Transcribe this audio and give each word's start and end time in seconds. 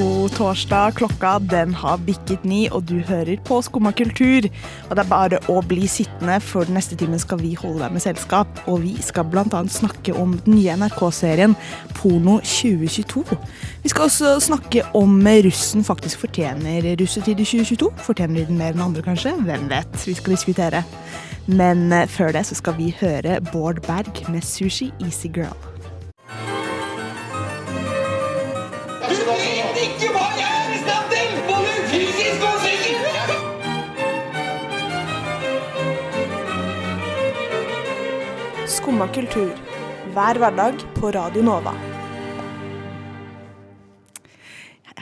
God 0.00 0.30
torsdag. 0.32 0.94
Klokka 0.96 1.38
den 1.38 1.74
har 1.76 1.98
bikket 2.00 2.44
ni, 2.48 2.62
og 2.72 2.86
du 2.88 3.02
hører 3.04 3.36
på 3.44 3.58
Skumma 3.60 3.90
kultur. 3.92 4.46
Og 4.88 4.94
det 4.96 5.02
er 5.02 5.10
bare 5.10 5.40
å 5.52 5.58
bli 5.60 5.84
sittende, 5.90 6.38
for 6.40 6.64
den 6.64 6.78
neste 6.78 6.96
timen 6.96 7.20
skal 7.20 7.42
vi 7.42 7.50
holde 7.58 7.82
deg 7.82 7.92
med 7.92 8.04
selskap. 8.04 8.62
Og 8.64 8.80
vi 8.86 8.94
skal 9.04 9.26
bl.a. 9.28 9.60
snakke 9.68 10.14
om 10.16 10.38
den 10.46 10.56
nye 10.56 10.78
NRK-serien 10.80 11.56
Porno 11.98 12.38
2022. 12.40 13.26
Vi 13.84 13.92
skal 13.92 14.06
også 14.08 14.38
snakke 14.48 14.86
om 14.96 15.18
russen 15.44 15.84
faktisk 15.84 16.24
fortjener 16.24 16.88
russetid 17.02 17.36
i 17.36 17.48
2022. 17.50 17.90
Fortjener 18.06 18.40
de 18.40 18.46
den 18.54 18.62
mer 18.62 18.72
enn 18.72 18.86
andre, 18.86 19.04
kanskje? 19.04 19.34
Hvem 19.44 19.68
vet? 19.68 20.00
Vi 20.06 20.16
skal 20.16 20.38
diskutere. 20.38 20.84
Men 21.44 21.90
eh, 21.92 22.08
før 22.08 22.32
det 22.32 22.46
så 22.48 22.56
skal 22.56 22.78
vi 22.80 22.94
høre 23.02 23.42
Bård 23.52 23.84
Berg 23.84 24.24
med 24.32 24.48
Sushi 24.48 24.94
Easy 25.04 25.28
Girl. 25.28 25.58
Skumma 39.00 39.14
kultur. 39.16 39.52
Hver 40.12 40.36
hverdag 40.36 40.82
på 40.92 41.08
Radio 41.14 41.40
Nova. 41.40 41.70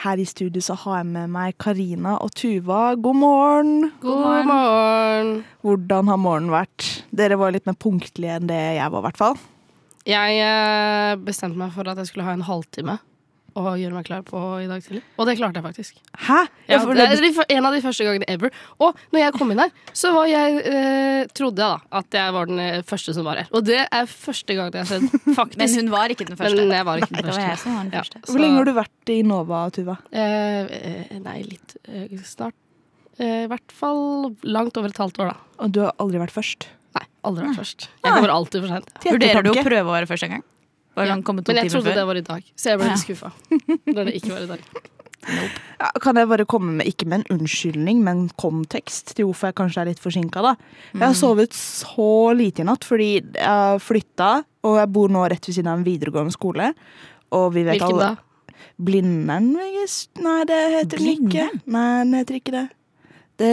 Her 0.05 0.20
i 0.23 0.27
studio 0.29 0.62
så 0.62 0.77
har 0.79 1.01
jeg 1.01 1.09
med 1.16 1.33
meg 1.34 1.56
Karina 1.59 2.12
og 2.23 2.30
Tuva. 2.39 2.92
God 2.95 3.19
morgen. 3.19 3.73
God 3.98 4.47
morgen. 4.47 5.33
Hvordan 5.66 6.12
har 6.12 6.20
morgenen 6.23 6.55
vært? 6.55 6.87
Dere 7.11 7.41
var 7.42 7.50
litt 7.56 7.67
mer 7.67 7.75
punktlige 7.75 8.39
enn 8.39 8.47
det 8.47 8.61
jeg 8.77 8.87
var, 8.95 9.03
i 9.03 9.06
hvert 9.09 9.19
fall. 9.19 9.34
Jeg 10.06 10.39
eh, 10.47 11.19
bestemte 11.19 11.59
meg 11.59 11.75
for 11.75 11.91
at 11.91 11.98
jeg 11.98 12.12
skulle 12.12 12.28
ha 12.28 12.39
en 12.39 12.47
halvtime 12.47 13.00
å 13.59 13.73
gjøre 13.78 13.97
meg 13.97 14.06
klar 14.09 14.23
på 14.27 14.41
i 14.62 14.67
dag 14.70 14.83
tidlig. 14.84 15.03
Og 15.19 15.27
det 15.28 15.34
klarte 15.41 15.59
jeg 15.61 15.64
faktisk. 15.67 15.98
Hæ? 16.28 16.39
Ja, 16.70 16.78
det 16.84 17.06
er 17.06 17.56
en 17.56 17.67
av 17.69 17.75
de 17.77 17.81
første 17.84 18.06
gangene 18.06 18.28
ever. 18.31 18.53
Og 18.84 18.97
når 19.15 19.20
jeg 19.25 19.34
kom 19.39 19.50
inn 19.55 19.62
her, 19.62 19.73
så 19.97 20.12
var 20.15 20.28
jeg, 20.31 20.61
eh, 20.70 21.27
trodde 21.37 21.62
jeg 21.65 21.81
da 21.91 21.98
at 22.03 22.19
jeg 22.20 22.37
var 22.39 22.50
den 22.53 22.62
eh, 22.65 22.78
første 22.89 23.15
som 23.17 23.27
var 23.28 23.42
her. 23.42 23.50
Og 23.53 23.65
det 23.69 23.81
er 23.84 24.06
første 24.12 24.56
gang 24.59 24.70
det 24.75 24.84
har 24.84 24.91
skjedd, 24.92 25.09
faktisk. 25.41 25.59
Men 25.65 25.75
hun 25.81 25.91
var 25.97 26.15
ikke 26.15 26.28
den 26.31 26.39
første. 26.41 26.61
Men 26.62 26.77
jeg 26.78 26.89
var 26.91 27.03
ikke 27.03 27.12
den 27.17 27.28
første. 27.28 27.34
Det 27.39 27.42
var 27.42 27.50
jeg 27.50 27.61
som 27.65 27.75
var 27.77 27.84
den 27.84 27.92
Ja. 27.98 28.05
første. 28.06 28.23
Hvor 28.33 28.42
lenge 28.45 28.56
har 28.62 28.69
du 28.70 28.75
vært 28.78 29.12
i 29.15 29.19
Nova, 29.27 29.61
Tuva? 29.75 29.98
Eh, 30.12 30.72
eh, 30.78 31.19
nei, 31.25 31.39
litt 31.48 31.77
eh, 31.89 32.17
snart. 32.25 32.55
Eh, 33.19 33.45
I 33.45 33.48
hvert 33.50 33.72
fall 33.75 34.34
langt 34.47 34.77
over 34.78 34.93
et 34.93 35.00
halvt 35.03 35.19
år, 35.25 35.33
da. 35.33 35.39
Og 35.65 35.72
du 35.75 35.81
har 35.83 35.95
aldri 35.98 36.20
vært 36.22 36.34
først? 36.34 36.69
Nei, 36.95 37.03
aldri 37.27 37.45
vært 37.48 37.59
først. 37.61 37.89
Jeg 38.05 38.15
kommer 38.15 38.31
alltid 38.33 38.62
for 38.65 38.72
sent. 38.77 38.93
Vurderer 39.05 39.45
du 39.45 39.50
å 39.53 39.56
prøve 39.67 39.84
å 39.91 39.95
være 39.97 40.09
først 40.11 40.25
en 40.28 40.37
gang? 40.39 40.45
Ja, 40.97 41.14
Men 41.14 41.56
jeg 41.56 41.70
trodde 41.70 41.91
før? 41.92 41.94
det 41.94 42.06
var 42.06 42.17
i 42.17 42.20
dag, 42.27 42.42
så 42.56 42.70
jeg 42.72 42.78
ble 42.81 42.89
litt 42.89 43.03
skuffa 43.05 43.31
da 43.97 44.05
det 44.05 44.14
ikke 44.19 44.33
var 44.33 44.42
i 44.42 44.47
dag. 44.47 44.61
Ja, 45.78 45.91
kan 46.00 46.17
jeg 46.17 46.28
bare 46.31 46.44
komme 46.48 46.72
med, 46.78 46.86
ikke 46.89 47.06
med 47.06 47.20
en 47.20 47.39
unnskyldning, 47.39 48.00
men 48.03 48.28
kontekst 48.41 49.12
til 49.19 49.27
hvorfor 49.28 49.50
jeg 49.50 49.56
kanskje 49.61 49.83
er 49.83 49.91
litt 49.91 50.00
forsinka, 50.03 50.42
da. 50.42 50.55
Jeg 50.94 51.03
har 51.05 51.14
sovet 51.19 51.53
så 51.55 52.33
lite 52.39 52.62
i 52.64 52.66
natt 52.66 52.86
fordi 52.86 53.11
jeg 53.20 53.44
har 53.44 53.78
flytta, 53.83 54.31
og 54.64 54.78
jeg 54.81 54.91
bor 54.94 55.12
nå 55.12 55.27
rett 55.28 55.44
ved 55.50 55.59
siden 55.59 55.70
av 55.70 55.78
en 55.81 55.84
videregående 55.86 56.33
skole. 56.34 56.72
Og 57.36 57.53
vi 57.55 57.66
vet 57.66 57.77
Hvilken 57.77 57.98
alle 57.98 58.09
da? 58.16 58.64
Blindern? 58.78 59.53
VGS? 59.59 59.97
Nei, 60.25 60.39
det 60.48 60.59
heter 60.78 61.03
den 61.03 61.12
ikke. 61.28 61.47
Nei, 61.66 61.86
den 62.06 62.14
heter 62.19 62.39
ikke 62.41 62.55
det. 62.55 62.66
Det, 63.39 63.53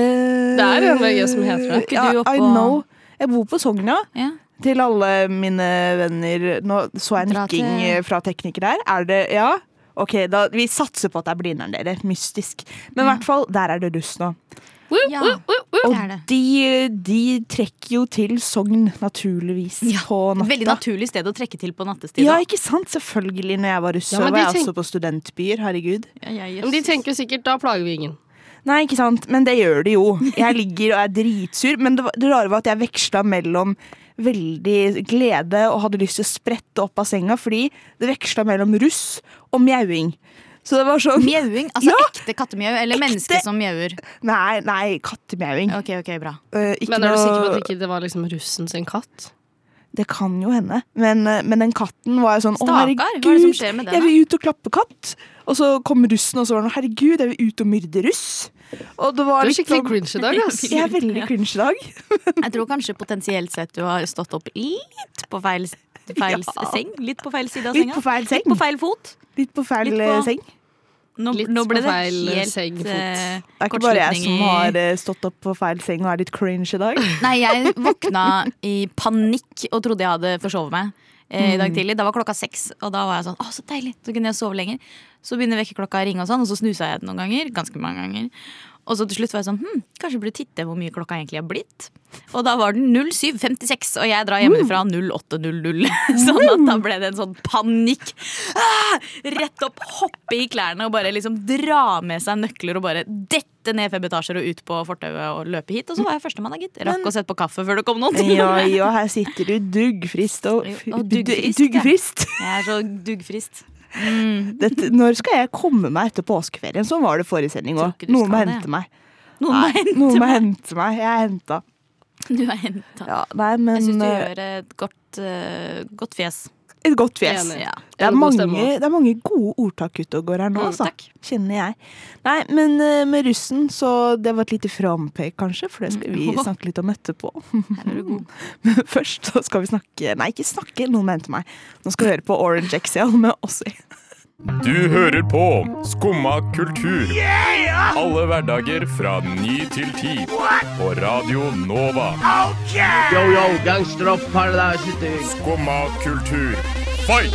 Det 0.57 0.65
er 0.65 0.87
en 0.93 1.01
VG 1.03 1.27
som 1.29 1.43
heter 1.45 1.75
det. 1.75 1.93
Ja, 1.93 2.07
I 2.25 2.39
know. 2.39 2.83
Jeg 3.19 3.29
bor 3.29 3.45
på 3.49 3.59
Sogna. 3.61 3.99
Ja. 4.17 4.31
Til 4.63 4.79
alle 4.79 5.27
mine 5.27 5.65
venner 5.99 6.61
Nå 6.63 6.77
så 6.95 7.17
jeg 7.19 7.33
nikking 7.33 7.71
eh, 7.89 8.01
fra 8.07 8.21
tekniker 8.23 8.63
her. 8.69 8.83
Er 8.87 9.03
det 9.09 9.21
Ja? 9.35 9.57
Ok, 9.95 10.11
da, 10.27 10.49
vi 10.51 10.65
satser 10.67 11.07
på 11.07 11.19
at 11.21 11.25
det 11.29 11.31
er 11.31 11.39
Blindern, 11.39 11.71
dere. 11.71 11.93
Mystisk. 12.03 12.65
Men 12.95 13.05
i 13.05 13.09
hvert 13.13 13.23
fall, 13.23 13.45
der 13.47 13.71
er 13.71 13.79
det 13.79 13.93
russ 13.95 14.17
nå. 14.19 14.33
Ja, 15.09 15.21
Og 15.87 15.95
de, 16.29 16.89
de 17.03 17.21
trekker 17.49 17.93
jo 17.95 18.01
til 18.11 18.35
Sogn, 18.43 18.89
naturligvis, 19.01 19.79
Ja, 19.87 20.03
på 20.05 20.19
natta. 20.35 20.49
Veldig 20.51 20.67
naturlig 20.67 21.07
sted 21.09 21.25
å 21.27 21.33
trekke 21.35 21.57
til 21.59 21.71
på 21.73 21.87
nattestid. 21.87 22.21
Ja, 22.27 22.35
ikke 22.43 22.59
sant? 22.59 22.91
Selvfølgelig. 22.91 23.57
Når 23.63 23.71
jeg 23.71 23.85
var 23.87 23.97
russ, 23.97 24.11
Ja, 24.13 24.19
var 24.27 24.37
jeg 24.37 24.51
tenk- 24.51 24.61
også 24.67 24.75
på 24.77 24.85
studentbyer. 24.91 25.63
Herregud. 25.63 26.05
Ja, 26.21 26.35
ja, 26.45 26.61
Men 26.67 26.75
de 26.75 26.81
tenker 26.85 27.15
sikkert 27.17 27.43
da 27.47 27.57
plager 27.57 27.83
vi 27.87 27.95
ingen. 27.97 28.17
Nei, 28.65 28.83
ikke 28.85 28.97
sant, 28.99 29.27
men 29.29 29.43
det 29.47 29.55
gjør 29.61 29.83
de 29.87 29.91
jo. 29.95 30.05
Jeg 30.35 30.55
ligger 30.59 30.95
og 30.97 31.03
er 31.05 31.11
dritsur. 31.21 31.77
Men 31.79 31.95
det, 31.95 32.03
var- 32.03 32.19
det 32.19 32.29
rare 32.35 32.49
var 32.51 32.57
at 32.63 32.69
jeg 32.73 32.83
veksla 32.83 33.23
mellom 33.23 33.77
veldig 34.17 35.05
glede 35.09 35.65
og 35.71 35.81
hadde 35.85 35.99
lyst 36.01 36.19
til 36.21 36.25
å 36.25 36.29
sprette 36.29 36.83
opp 36.85 36.99
av 36.99 37.05
senga, 37.09 37.35
fordi 37.39 37.67
det 37.99 38.09
veksla 38.13 38.45
mellom 38.47 38.75
russ 38.81 39.19
og 39.51 39.61
mjauing. 39.65 40.13
Så 40.65 40.79
det 40.79 40.85
var 40.87 40.97
sånn 40.97 41.21
Mjauing? 41.21 41.67
Altså 41.77 41.91
Ja! 41.93 42.05
ekte 42.09 42.33
kattemjau, 42.33 42.71
eller 42.73 42.95
Ekte- 42.95 43.03
menneske 43.03 43.41
som 43.43 43.53
mjauer? 43.59 43.93
Nei, 44.25 44.61
nei, 44.65 44.97
kattemjauing. 44.97 45.69
Ok, 45.77 45.91
ok, 45.99 46.09
bra. 46.19 46.31
Eh, 46.57 46.73
Men 46.89 47.03
er 47.05 47.13
du 47.13 47.19
sikker 47.21 47.37
på 47.37 47.49
at 47.51 47.55
at 47.59 47.61
ikke 47.69 47.79
det 47.83 47.87
var 47.91 48.01
liksom 48.01 48.25
russen 48.31 48.67
sin 48.67 48.83
katt? 48.89 49.27
Det 49.95 50.05
kan 50.11 50.33
jo 50.43 50.49
hende. 50.51 50.81
Men, 50.99 51.25
eh, 51.27 51.41
men 51.47 51.59
den 51.63 51.71
katten 51.75 52.19
var 52.21 52.35
jo 52.39 52.49
sånn 52.49 52.57
Å, 52.59 52.67
herregud, 52.67 52.99
hva 53.23 53.31
er 53.31 53.37
det 53.39 53.41
som 53.45 53.53
skjer 53.61 53.75
med 53.77 53.85
den, 53.87 53.93
jeg 53.95 54.03
vil 54.03 54.21
ut 54.25 54.33
og 54.37 54.41
klappe 54.43 54.71
katt. 54.75 55.15
Og 55.47 55.55
så 55.59 55.69
kom 55.85 56.03
russen, 56.09 56.39
og 56.41 56.47
så 56.49 56.55
var 56.57 56.65
den 56.65 56.73
herregud, 56.75 57.19
jeg 57.21 57.29
vil 57.31 57.47
ut 57.51 57.61
og 57.61 57.67
myrde 57.69 58.03
russ. 58.07 58.23
Og 58.97 59.15
det 59.15 59.25
var 59.27 59.43
Du 59.43 59.45
er 59.45 59.51
litt 59.51 59.57
skikkelig 59.59 59.77
sånn- 59.77 59.87
cringe 59.87 60.15
i 60.15 60.21
dag, 60.25 60.39
ass. 60.47 60.61
Jeg 60.73 60.81
er 60.83 60.89
veldig 60.89 61.25
cringe 61.29 61.47
i 61.53 61.59
dag. 61.61 61.75
Jeg 62.43 62.51
tror 62.55 62.65
kanskje 62.67 62.95
potensielt 62.97 63.51
sett 63.53 63.71
du 63.77 63.83
har 63.85 64.01
stått 64.09 64.33
opp 64.33 64.49
litt 64.55 65.25
på 65.29 65.39
feil, 65.41 65.67
feil 66.11 66.43
Ja. 66.57 66.65
seng. 66.73 66.91
Litt 66.99 67.21
på 67.23 67.31
feil 67.31 67.47
side 67.49 67.67
av 67.71 67.75
Litt 67.77 67.85
senga. 67.87 67.95
på 67.95 68.03
feil 68.03 68.27
seng. 68.27 68.41
Litt 68.43 68.51
på 68.51 68.57
feil 68.65 68.77
fot. 68.81 69.15
Litt 69.37 69.53
på 69.53 69.63
feil 69.65 69.85
Litt 69.93 70.01
på- 70.01 70.17
eh, 70.17 70.21
seng. 70.33 70.39
Nå, 71.17 71.31
Litt 71.31 71.47
nå 71.47 71.63
ble 71.63 71.79
på 71.79 71.85
det 71.85 71.91
feil, 71.93 72.17
helt 72.35 72.51
seng, 72.51 72.77
fot. 72.81 72.87
eh, 72.91 73.39
Det 73.39 73.63
er 73.63 73.69
ikke 73.71 73.79
bare 73.85 74.01
jeg 74.01 74.21
som 74.25 74.41
har 74.43 74.75
eh, 74.81 74.95
stått 74.99 75.25
opp 75.29 75.37
på 75.45 75.53
feil 75.55 75.79
seng 75.85 76.01
og 76.03 76.11
er 76.11 76.17
litt 76.25 76.31
cringe 76.35 76.67
i 76.75 76.79
dag. 76.81 76.99
Nei, 77.25 77.35
jeg 77.39 77.71
våkna 77.79 78.23
i 78.67 78.75
panikk 78.99 79.67
og 79.71 79.79
trodde 79.85 80.03
jeg 80.03 80.11
hadde 80.11 80.33
forsovet 80.43 80.71
meg 80.75 80.91
eh, 81.31 81.53
i 81.55 81.57
dag 81.57 81.71
Mm. 81.71 81.75
tidlig. 81.79 81.95
Da 81.97 82.03
var 82.03 82.11
klokka 82.13 82.35
seks, 82.35 82.67
og 82.81 82.91
da 82.91 83.05
var 83.07 83.21
jeg 83.21 83.29
sånn 83.29 83.39
Å, 83.39 83.47
så 83.55 83.63
deilig! 83.71 83.95
Så 84.03 84.11
kunne 84.13 84.29
jeg 84.33 84.35
sove 84.41 84.59
lenger. 84.59 84.77
Så 85.25 85.39
begynner 85.39 85.57
vekkerklokka 85.63 86.03
å 86.03 86.05
ringe, 86.05 86.21
og 86.21 86.27
sånn, 86.29 86.43
og 86.43 86.47
så 86.51 86.59
snusa 86.59 86.91
jeg 86.91 86.99
den 87.01 87.09
noen 87.09 87.23
ganger. 87.23 87.49
Ganske 87.55 87.79
mange 87.81 88.03
ganger. 88.03 88.27
Og 88.85 88.97
så 88.99 89.05
til 89.09 89.17
slutt 89.17 89.31
var 89.33 89.41
jeg 89.41 89.47
sånn 89.47 89.61
hm, 89.63 89.79
kanskje 89.97 90.13
jeg 90.17 90.21
burde 90.21 90.35
titte 90.37 90.65
hvor 90.67 90.77
mye 90.77 90.93
klokka 90.93 91.15
egentlig 91.17 91.39
er 91.41 91.47
blitt. 91.49 91.87
Og 92.37 92.43
da 92.45 92.53
var 92.59 92.75
den 92.77 92.93
07.56, 92.93 93.95
og 93.99 94.05
jeg 94.07 94.27
drar 94.29 94.43
hjemmefra 94.43 94.83
08.00. 94.87 95.87
Sånn 96.25 96.45
at 96.53 96.61
da 96.69 96.75
ble 96.79 96.99
det 97.01 97.09
en 97.09 97.17
sånn 97.17 97.33
panikk. 97.43 98.13
Ah! 98.55 98.95
Rett 99.35 99.65
opp, 99.67 99.81
hoppe 99.97 100.37
i 100.37 100.45
klærne 100.53 100.87
og 100.87 100.93
bare 100.95 101.11
liksom 101.11 101.41
dra 101.49 101.97
med 102.05 102.23
seg 102.23 102.39
nøkler 102.45 102.79
og 102.79 102.85
bare 102.85 103.03
dette 103.09 103.73
ned 103.75 103.89
fem 103.91 104.05
etasjer 104.07 104.39
og 104.39 104.47
ut 104.53 104.63
på 104.69 104.79
fortauet 104.87 105.27
og 105.41 105.49
løpe 105.57 105.75
hit. 105.75 105.89
Og 105.91 105.97
så 105.99 106.05
var 106.05 106.15
jeg 106.19 106.23
førstemann, 106.29 106.55
da, 106.55 106.61
gitt. 106.61 106.79
Rakk 106.87 107.09
å 107.09 107.15
sette 107.17 107.27
på 107.33 107.39
kaffe 107.41 107.65
før 107.67 107.81
det 107.81 107.87
kom 107.89 107.99
noen. 107.99 108.21
Ja, 108.31 108.51
ja, 108.69 108.91
her 108.95 109.09
sitter 109.11 109.49
du 109.49 109.71
duggfrist 109.81 110.45
og, 110.53 110.69
Og 110.95 111.03
duggfrisk, 111.11 111.57
du- 111.57 111.65
duggfrist. 111.67 112.27
Jeg 112.37 112.59
er 112.61 112.67
så 112.69 112.79
duggfrist. 113.09 113.65
Dette, 114.59 114.89
når 114.91 115.15
skal 115.21 115.41
jeg 115.41 115.51
komme 115.55 115.91
meg 115.93 116.11
etter 116.11 116.25
påskeferien? 116.27 116.87
Sånn 116.87 117.03
var 117.05 117.21
det 117.21 117.27
forrige 117.29 117.53
sending 117.55 117.79
òg. 117.79 118.05
Noen 118.11 118.31
må 118.31 118.41
hente 118.41 118.71
meg. 118.71 118.89
Noen 119.43 119.55
må 119.55 119.61
Nei, 119.61 119.71
hente 119.77 119.95
noen 119.99 120.19
må 120.21 120.29
hente 120.31 120.77
meg. 120.79 120.99
Jeg 120.99 121.11
er 121.11 121.23
henta. 121.25 121.61
Du 122.25 122.43
er 122.43 122.59
henta. 122.59 123.07
Ja, 123.07 123.21
nei, 123.37 123.51
men 123.61 123.79
Jeg 123.79 123.87
syns 123.87 124.01
du 124.01 124.05
eh, 124.07 124.15
gjør 124.15 124.43
et 124.45 124.75
godt, 124.81 125.19
uh, 125.19 125.79
godt 125.99 126.17
fjes. 126.17 126.39
Et 126.85 126.95
godt 126.99 127.19
fjes. 127.21 127.41
Enig. 127.45 127.61
Ja. 127.65 127.73
Det 127.95 128.05
er, 128.09 128.11
mange, 128.19 128.45
det 128.75 128.83
er 128.83 128.91
mange 128.91 129.13
gode 129.23 129.53
ordtak 129.63 129.99
ute 130.03 130.19
og 130.19 130.25
går 130.27 130.41
her 130.43 130.49
nå, 130.51 130.59
Mm, 130.59 130.67
altså. 130.67 130.87
Kjenner 131.25 131.55
jeg. 131.55 131.75
Nei, 132.27 132.35
men 132.57 132.73
eh, 132.83 133.05
med 133.07 133.25
russen, 133.29 133.69
så 133.71 133.91
det 134.19 134.33
var 134.35 134.43
et 134.47 134.51
lite 134.57 134.69
frampek, 134.69 135.35
kanskje, 135.39 135.69
for 135.71 135.85
det 135.87 135.93
skal 135.95 136.11
vi 136.11 136.27
Mm. 136.31 136.41
snakke 136.43 136.65
litt 136.69 136.81
om 136.83 136.91
etterpå. 136.91 137.31
Er. 137.85 138.01
Men 138.65 138.81
først 138.85 139.31
så 139.31 139.41
skal 139.47 139.63
vi 139.63 139.71
snakke 139.71 140.15
Nei, 140.19 140.29
ikke 140.33 140.43
snakke, 140.47 140.89
noen 140.91 141.05
mente 141.07 141.31
meg. 141.31 141.45
Nå 141.85 141.91
skal 141.95 142.07
vi 142.07 142.11
høre 142.17 142.25
på 142.27 142.35
Orange 142.41 142.79
XL 142.83 143.15
med 143.15 143.33
Ossie. 143.45 143.71
Du 144.39 144.89
hører 144.89 145.21
på 145.29 145.67
Skumma 145.87 146.39
kultur. 146.55 147.07
Alle 147.95 148.25
hverdager 148.27 148.83
fra 148.97 149.13
ny 149.23 149.61
til 149.71 149.93
ti. 149.95 150.25
På 150.75 150.89
Radio 150.99 151.45
Nova. 151.55 152.09
Yo, 153.13 153.21
yo, 153.31 153.45
gangsteropp, 153.65 154.19
paradise, 154.33 155.13
Skumma 155.31 155.79
kultur, 156.03 156.55
fight! 157.07 157.33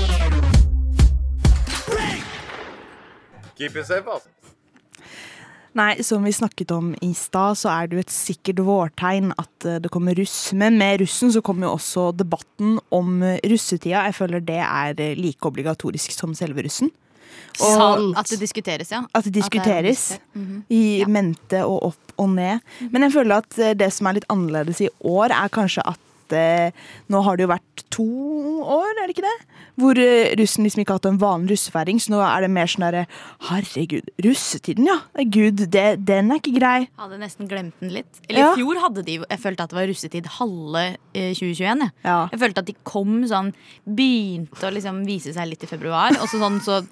Keep 3.57 3.77
it 3.77 3.87
safe, 3.87 4.05
altså. 4.13 4.29
Nei, 5.79 6.03
som 6.03 6.25
vi 6.27 6.33
snakket 6.35 6.73
om 6.75 6.95
i 7.01 7.13
stad, 7.15 7.59
så 7.59 7.71
er 7.71 7.87
det 7.87 7.99
jo 7.99 8.03
et 8.03 8.15
sikkert 8.15 8.63
vårtegn 8.67 9.31
at 9.39 9.67
eh, 9.69 9.79
det 9.83 9.93
kommer 9.95 10.19
russ. 10.19 10.51
Men 10.57 10.79
med 10.81 11.05
russen 11.05 11.31
så 11.31 11.43
kommer 11.47 11.69
jo 11.69 11.77
også 11.77 12.09
debatten 12.19 12.81
om 12.95 13.21
eh, 13.23 13.39
russetida. 13.47 14.03
Jeg 14.09 14.17
føler 14.19 14.43
det 14.43 14.59
er 14.65 14.99
eh, 14.99 15.15
like 15.19 15.47
obligatorisk 15.47 16.17
som 16.17 16.35
selve 16.35 16.67
russen. 16.67 16.91
Og 17.63 17.77
Sant. 17.79 18.19
At 18.19 18.33
det 18.33 18.41
diskuteres, 18.43 18.91
ja. 18.91 19.05
at 19.15 19.27
det 19.27 19.35
diskuteres 19.37 20.03
diskutert. 20.09 20.35
Mhm. 20.35 20.63
i 20.75 20.83
Ja. 21.01 21.07
mente 21.07 21.63
og 21.63 21.93
opp 21.93 22.15
og 22.19 22.33
ned. 22.35 22.67
Men 22.91 23.07
jeg 23.07 23.15
føler 23.15 23.45
at 23.45 23.79
det 23.79 23.93
som 23.95 24.11
er 24.11 24.19
litt 24.19 24.31
annerledes 24.33 24.83
i 24.83 24.91
år, 25.07 25.31
er 25.31 25.53
kanskje 25.55 25.87
at 25.87 26.01
eh, 26.37 26.71
nå 27.11 27.21
har 27.27 27.37
det 27.39 27.45
jo 27.47 27.51
vært 27.51 27.85
to 27.91 28.07
år, 28.63 28.91
er 28.95 29.09
det 29.09 29.15
ikke 29.17 29.27
det? 29.27 29.37
Hvor 29.81 29.99
eh, 30.01 30.33
russen 30.41 30.67
liksom 30.67 30.83
ikke 30.83 30.95
har 30.95 31.01
hatt 31.01 31.09
en 31.11 31.21
vanlig 31.21 31.57
russefeiring, 31.57 32.01
så 32.03 32.13
nå 32.15 32.21
er 32.25 32.45
det 32.45 32.51
mer 32.55 32.71
sånn 32.71 32.85
derre 32.87 33.05
Herregud, 33.49 34.11
russetiden, 34.25 34.89
ja. 34.91 34.99
Gud, 35.33 35.65
det, 35.73 35.87
den 36.09 36.31
er 36.31 36.41
ikke 36.43 36.55
grei. 36.59 36.89
Hadde 37.01 37.21
nesten 37.21 37.49
glemt 37.51 37.79
den 37.81 37.95
litt. 37.95 38.21
Eller 38.29 38.41
Ja. 38.45 38.51
i 38.53 38.61
fjor 38.61 38.81
hadde 38.85 39.05
de 39.07 39.19
Jeg 39.23 39.41
følte 39.43 39.65
at 39.67 39.71
det 39.73 39.79
var 39.81 39.89
russetid 39.91 40.27
halve 40.39 40.85
eh, 41.15 41.33
2021. 41.35 41.87
Jeg. 41.87 41.93
Ja. 42.05 42.19
jeg 42.33 42.41
følte 42.45 42.65
at 42.65 42.69
de 42.71 42.77
kom 42.85 43.23
sånn 43.31 43.53
Begynte 43.87 44.69
å 44.69 44.75
liksom 44.75 45.05
vise 45.09 45.33
seg 45.35 45.49
litt 45.51 45.65
i 45.65 45.71
februar, 45.71 46.15
og 46.21 46.29
så 46.31 46.41
sånn 46.41 46.61
så 46.65 46.83